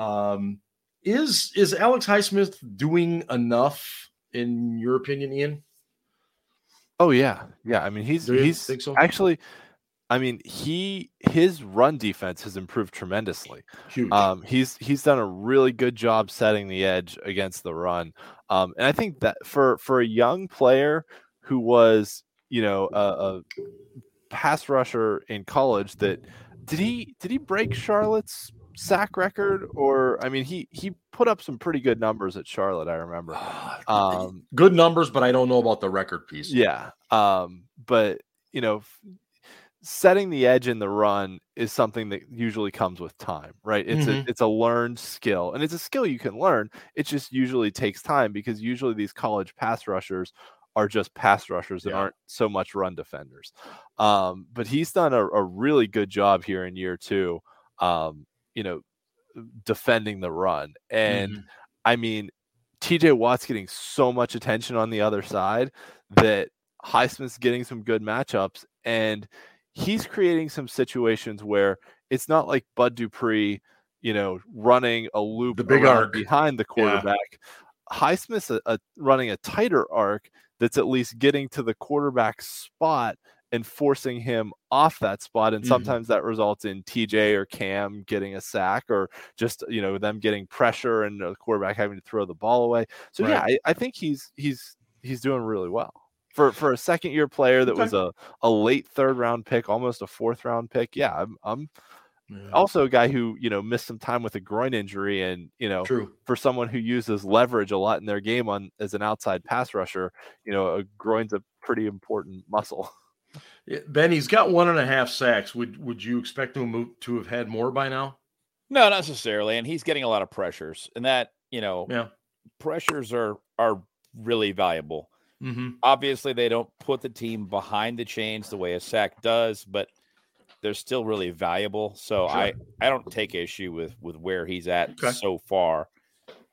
[0.00, 0.60] Um,
[1.02, 5.62] is is Alex Highsmith doing enough in your opinion, Ian?
[7.00, 7.82] Oh yeah, yeah.
[7.82, 8.94] I mean, he's he's so?
[8.98, 9.38] actually.
[10.10, 13.62] I mean, he his run defense has improved tremendously.
[13.88, 14.12] Huge.
[14.12, 18.12] Um, he's he's done a really good job setting the edge against the run,
[18.50, 21.04] um, and I think that for for a young player
[21.40, 23.40] who was you know a, a
[24.30, 26.20] pass rusher in college, that
[26.64, 31.40] did he did he break Charlotte's sack record or I mean he he put up
[31.40, 32.88] some pretty good numbers at Charlotte.
[32.88, 33.34] I remember.
[33.86, 36.50] Um, Good numbers, but I don't know about the record piece.
[36.50, 36.90] yeah.
[37.10, 38.20] Um, but
[38.52, 38.82] you know,
[39.82, 43.86] setting the edge in the run is something that usually comes with time, right?
[43.86, 44.26] It's Mhm.
[44.26, 46.70] a it's a learned skill, and it's a skill you can learn.
[46.94, 50.32] It just usually takes time because usually these college pass rushers
[50.76, 51.98] are just pass rushers that Yeah.
[51.98, 53.52] aren't so much run defenders.
[53.98, 57.40] Um, but he's done a, a really good job here in year two.
[57.78, 58.80] Um, you know,
[59.64, 61.44] defending the run, and Mhm.
[61.84, 62.30] I mean,
[62.80, 65.72] TJ Watt's getting so much attention on the other side
[66.10, 66.48] that
[66.84, 69.26] Highsmith's getting some good matchups and
[69.72, 71.78] he's creating some situations where
[72.10, 73.60] it's not like Bud Dupree,
[74.02, 76.12] you know, running a loop The big arc.
[76.12, 77.00] behind the Yeah.
[77.00, 77.40] quarterback.
[77.90, 80.30] Highsmith's a, a, running a tighter arc
[80.60, 83.16] that's at least getting to the quarterback spot
[83.54, 85.54] and forcing him off that spot.
[85.54, 85.64] And Mhm.
[85.66, 90.18] sometimes that results in TJ or Cam getting a sack or just, you know, them
[90.20, 92.86] getting pressure and the quarterback having to throw the ball away.
[93.12, 95.92] So yeah, I, I think he's he's he's doing really well.
[96.34, 97.88] For for a second year player that Okay.
[97.88, 100.96] was a, a late third round pick, almost a fourth round pick.
[100.96, 101.68] Yeah, I'm I'm
[102.28, 102.54] Yeah.
[102.54, 105.68] also a guy who, you know, missed some time with a groin injury and, you
[105.68, 106.16] know, True.
[106.26, 109.74] for someone who uses leverage a lot in their game on as an outside pass
[109.74, 110.12] rusher,
[110.44, 112.90] you know, a groin's a pretty important muscle.
[113.88, 115.54] Ben, he's got one and a half sacks.
[115.54, 118.18] Would would you expect him to have had more by now?
[118.70, 119.58] No, not necessarily.
[119.58, 122.08] And he's getting a lot of pressures, and that you know Yeah.
[122.58, 123.82] pressures are are
[124.16, 125.10] really valuable.
[125.42, 125.70] Mm-hmm.
[125.82, 129.88] Obviously, they don't put the team behind the chains the way a sack does, but
[130.62, 131.94] they're still really valuable.
[131.96, 132.36] So Sure.
[132.36, 135.10] I I don't take issue with with where he's at Okay.
[135.12, 135.88] so far.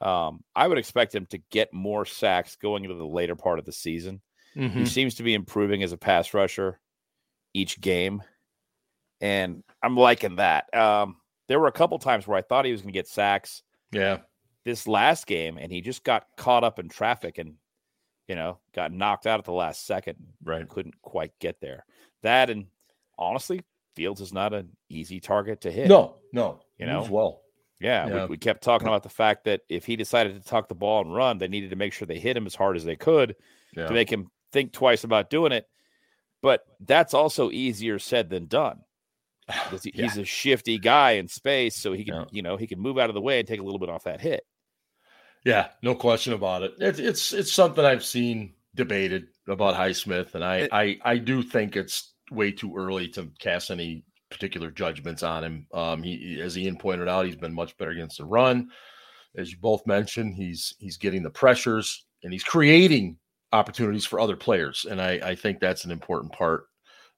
[0.02, 3.66] Um, I would expect him to get more sacks going into the later part of
[3.66, 4.22] the season.
[4.56, 4.80] Mm-hmm.
[4.80, 6.80] He seems to be improving as a pass rusher
[7.54, 8.22] each game,
[9.20, 10.74] and I'm liking that.
[10.76, 13.64] Um, there were a couple times where I thought he was going to get sacks
[13.92, 14.20] Yeah.
[14.66, 17.56] this last game, and he just got caught up in traffic and
[18.28, 20.18] you know got knocked out at the last second.
[20.44, 20.68] Right.
[20.68, 21.86] couldn't quite get there.
[22.24, 22.68] That and
[23.18, 23.62] honestly,
[23.96, 25.88] Fields is not an easy target to hit.
[25.88, 26.62] No, no.
[26.78, 27.06] You know?
[27.10, 27.42] well.
[27.80, 28.22] Yeah, Yeah.
[28.26, 31.02] We, we kept talking about the fact that if he decided to tuck the ball
[31.02, 33.36] and run, they needed to make sure they hit him as hard as they could
[33.76, 33.88] Yeah.
[33.88, 35.68] to make him think twice about doing it.
[36.42, 38.80] But that's also easier said than done.
[39.84, 40.04] he- Yeah.
[40.04, 42.26] He's a shifty guy in space, so he can, Yeah.
[42.32, 44.04] you know, he can move out of the way and take a little bit off
[44.06, 44.46] that hit.
[45.44, 46.74] Yeah, no question about it.
[46.80, 51.42] It's it's it's something I've seen debated about Highsmith, and I It- I I do
[51.42, 55.68] think it's way too early to cast any particular judgments on him.
[55.74, 58.70] Um, he as Ian pointed out, he's been much better against the run.
[59.36, 63.18] As you both mentioned, he's he's getting the pressures and he's creating
[63.52, 66.66] opportunities for other players, and I I think that's an important part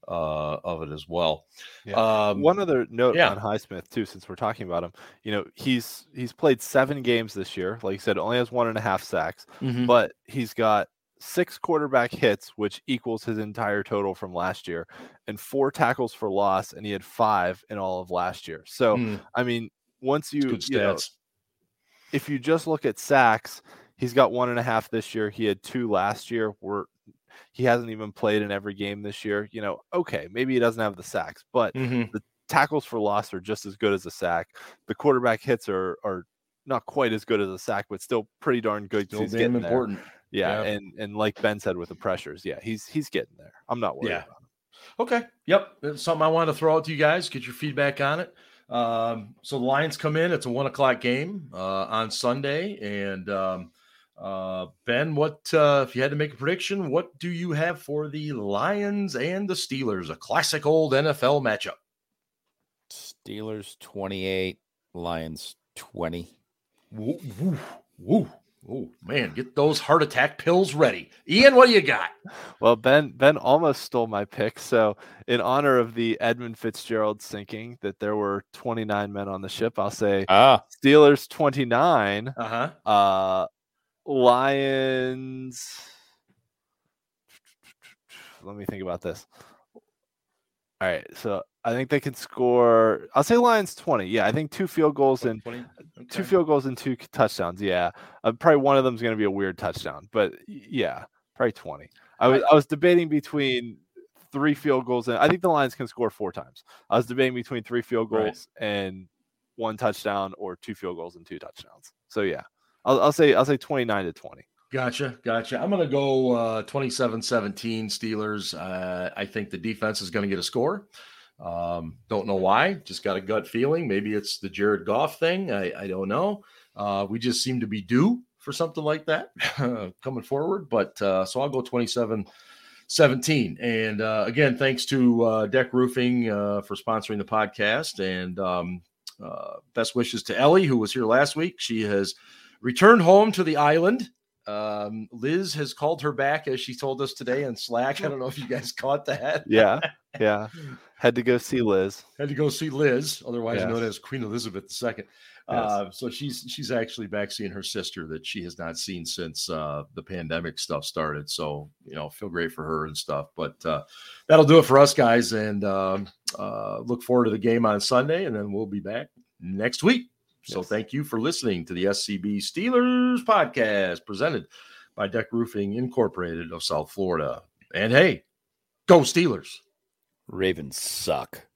[0.07, 1.45] uh, of it as well.
[1.85, 1.95] Yeah.
[2.29, 3.29] Um, One other note yeah.
[3.29, 4.91] on Highsmith too, since we're talking about him,
[5.23, 7.79] you know, he's he's played seven games this year.
[7.81, 9.87] Like you said, only has one and a half sacks, mhm.
[9.87, 10.87] but he's got
[11.19, 14.87] six quarterback hits, which equals his entire total from last year,
[15.27, 18.63] and four tackles for loss, and he had five in all of last year.
[18.67, 19.69] So, Hmm, I mean,
[20.01, 20.97] once you, good you know,
[22.11, 23.61] if you just look at sacks,
[23.97, 25.29] he's got one and a half this year.
[25.29, 26.53] He had two last year.
[26.61, 26.85] We're
[27.51, 29.47] he hasn't even played in every game this year.
[29.51, 32.09] You know, okay, maybe he doesn't have the sacks, but Mhm.
[32.47, 34.49] tackles for loss are just as good as a sack.
[34.87, 36.25] The quarterback hits are are
[36.65, 39.07] not quite as good as a sack, but still pretty darn good.
[39.07, 39.61] Still damn getting there.
[39.63, 39.99] important.
[40.31, 40.69] Yeah, Yeah.
[40.71, 43.53] and and like Ben said with the pressures, yeah, he's he's getting there.
[43.67, 44.23] I'm not worried Yeah.
[44.23, 44.47] about him.
[44.99, 45.27] Okay.
[45.45, 45.67] Yep.
[45.81, 48.33] That's something I wanted to throw out to you guys, get your feedback on it.
[48.69, 50.31] Um, so the Lions come in.
[50.31, 52.77] It's a one o'clock game uh, on Sunday.
[53.11, 53.71] And um,
[54.23, 56.89] uh, Ben, what uh, if you had to make a prediction?
[56.89, 60.09] What do you have for the Lions and the Steelers?
[60.09, 61.73] A classic old NFL matchup.
[62.91, 64.59] Steelers 28,
[64.93, 66.29] Lions 20.
[66.91, 67.57] Woo, woo,
[67.97, 68.29] woo.
[68.69, 71.09] Oh man, get those heart attack pills ready.
[71.27, 72.11] Ian, what do you got?
[72.61, 74.57] Well, Ben Ben almost stole my pick.
[74.57, 74.95] So,
[75.27, 79.77] in honor of the Edmund Fitzgerald sinking, that there were 29 men on the ship,
[79.77, 82.69] I'll say Ah, Steelers 29, Uh-huh.
[82.89, 83.47] uh
[84.05, 85.79] Lions.
[88.41, 89.25] Let me think about this.
[90.81, 93.07] All right, so I think they can score.
[93.15, 94.05] I'll say Lions 20.
[94.05, 95.63] Yeah, I think two field goals and 20?
[96.11, 97.61] two field goals and two touchdowns.
[97.61, 97.91] Yeah,
[98.25, 101.05] uh, probably one of them is going to be a weird touchdown, but yeah,
[101.37, 101.89] probably 20.
[102.19, 103.77] I was I was debating between
[104.33, 106.65] three field goals and I think the Lions can score four times.
[106.89, 108.25] I was debating between three field Right.
[108.25, 109.07] goals and
[109.55, 111.93] one touchdown or two field goals and two touchdowns.
[112.09, 112.41] So yeah,
[112.85, 114.43] I'll, I'll say I'll say 29 to 20.
[114.71, 115.61] Gotcha, gotcha.
[115.61, 118.59] I'm going to go uh, 27-17 Steelers.
[118.59, 120.87] Uh, I think the defense is going to get a score.
[121.39, 122.73] Um, don't know why.
[122.73, 123.87] Just got a gut feeling.
[123.87, 125.51] Maybe it's the Jared Goff thing.
[125.51, 126.43] I, I don't know.
[126.75, 129.29] Uh, we just seem to be due for something like that
[130.01, 130.69] coming forward.
[130.69, 132.25] But uh, so I'll go 27
[132.87, 133.57] 17.
[133.61, 137.99] And uh, again, thanks to uh, Deck Roofing uh, for sponsoring the podcast.
[137.99, 138.81] And um,
[139.23, 141.55] uh, best wishes to Ellie, who was here last week.
[141.59, 142.15] She has
[142.63, 144.09] returned home to the island.
[144.47, 148.03] Um, Liz has called her back, as she told us today in Slack.
[148.03, 149.43] I don't know if you guys caught that.
[149.47, 149.79] Yeah,
[150.19, 150.47] yeah.
[150.97, 152.03] Had to go see Liz.
[152.17, 153.69] Had to go see Liz, otherwise Yes.
[153.69, 155.03] known as Queen Elizabeth II.
[155.49, 159.49] Uh, so she's she's actually back seeing her sister that she has not seen since
[159.49, 161.29] uh, the pandemic stuff started.
[161.29, 163.27] So you know, feel great for her and stuff.
[163.35, 163.83] But uh,
[164.27, 166.09] that'll do it for us guys, and um,
[166.39, 169.07] uh, look forward to the game on Sunday, and then we'll be back
[169.41, 170.03] next week.
[170.43, 170.67] So Yes.
[170.69, 174.47] thank you for listening to the SCB Steelers podcast presented
[174.95, 177.43] by Deck Roofing Incorporated of South Florida.
[177.73, 178.25] And hey,
[178.87, 179.59] go Steelers!
[180.27, 181.47] Ravens suck.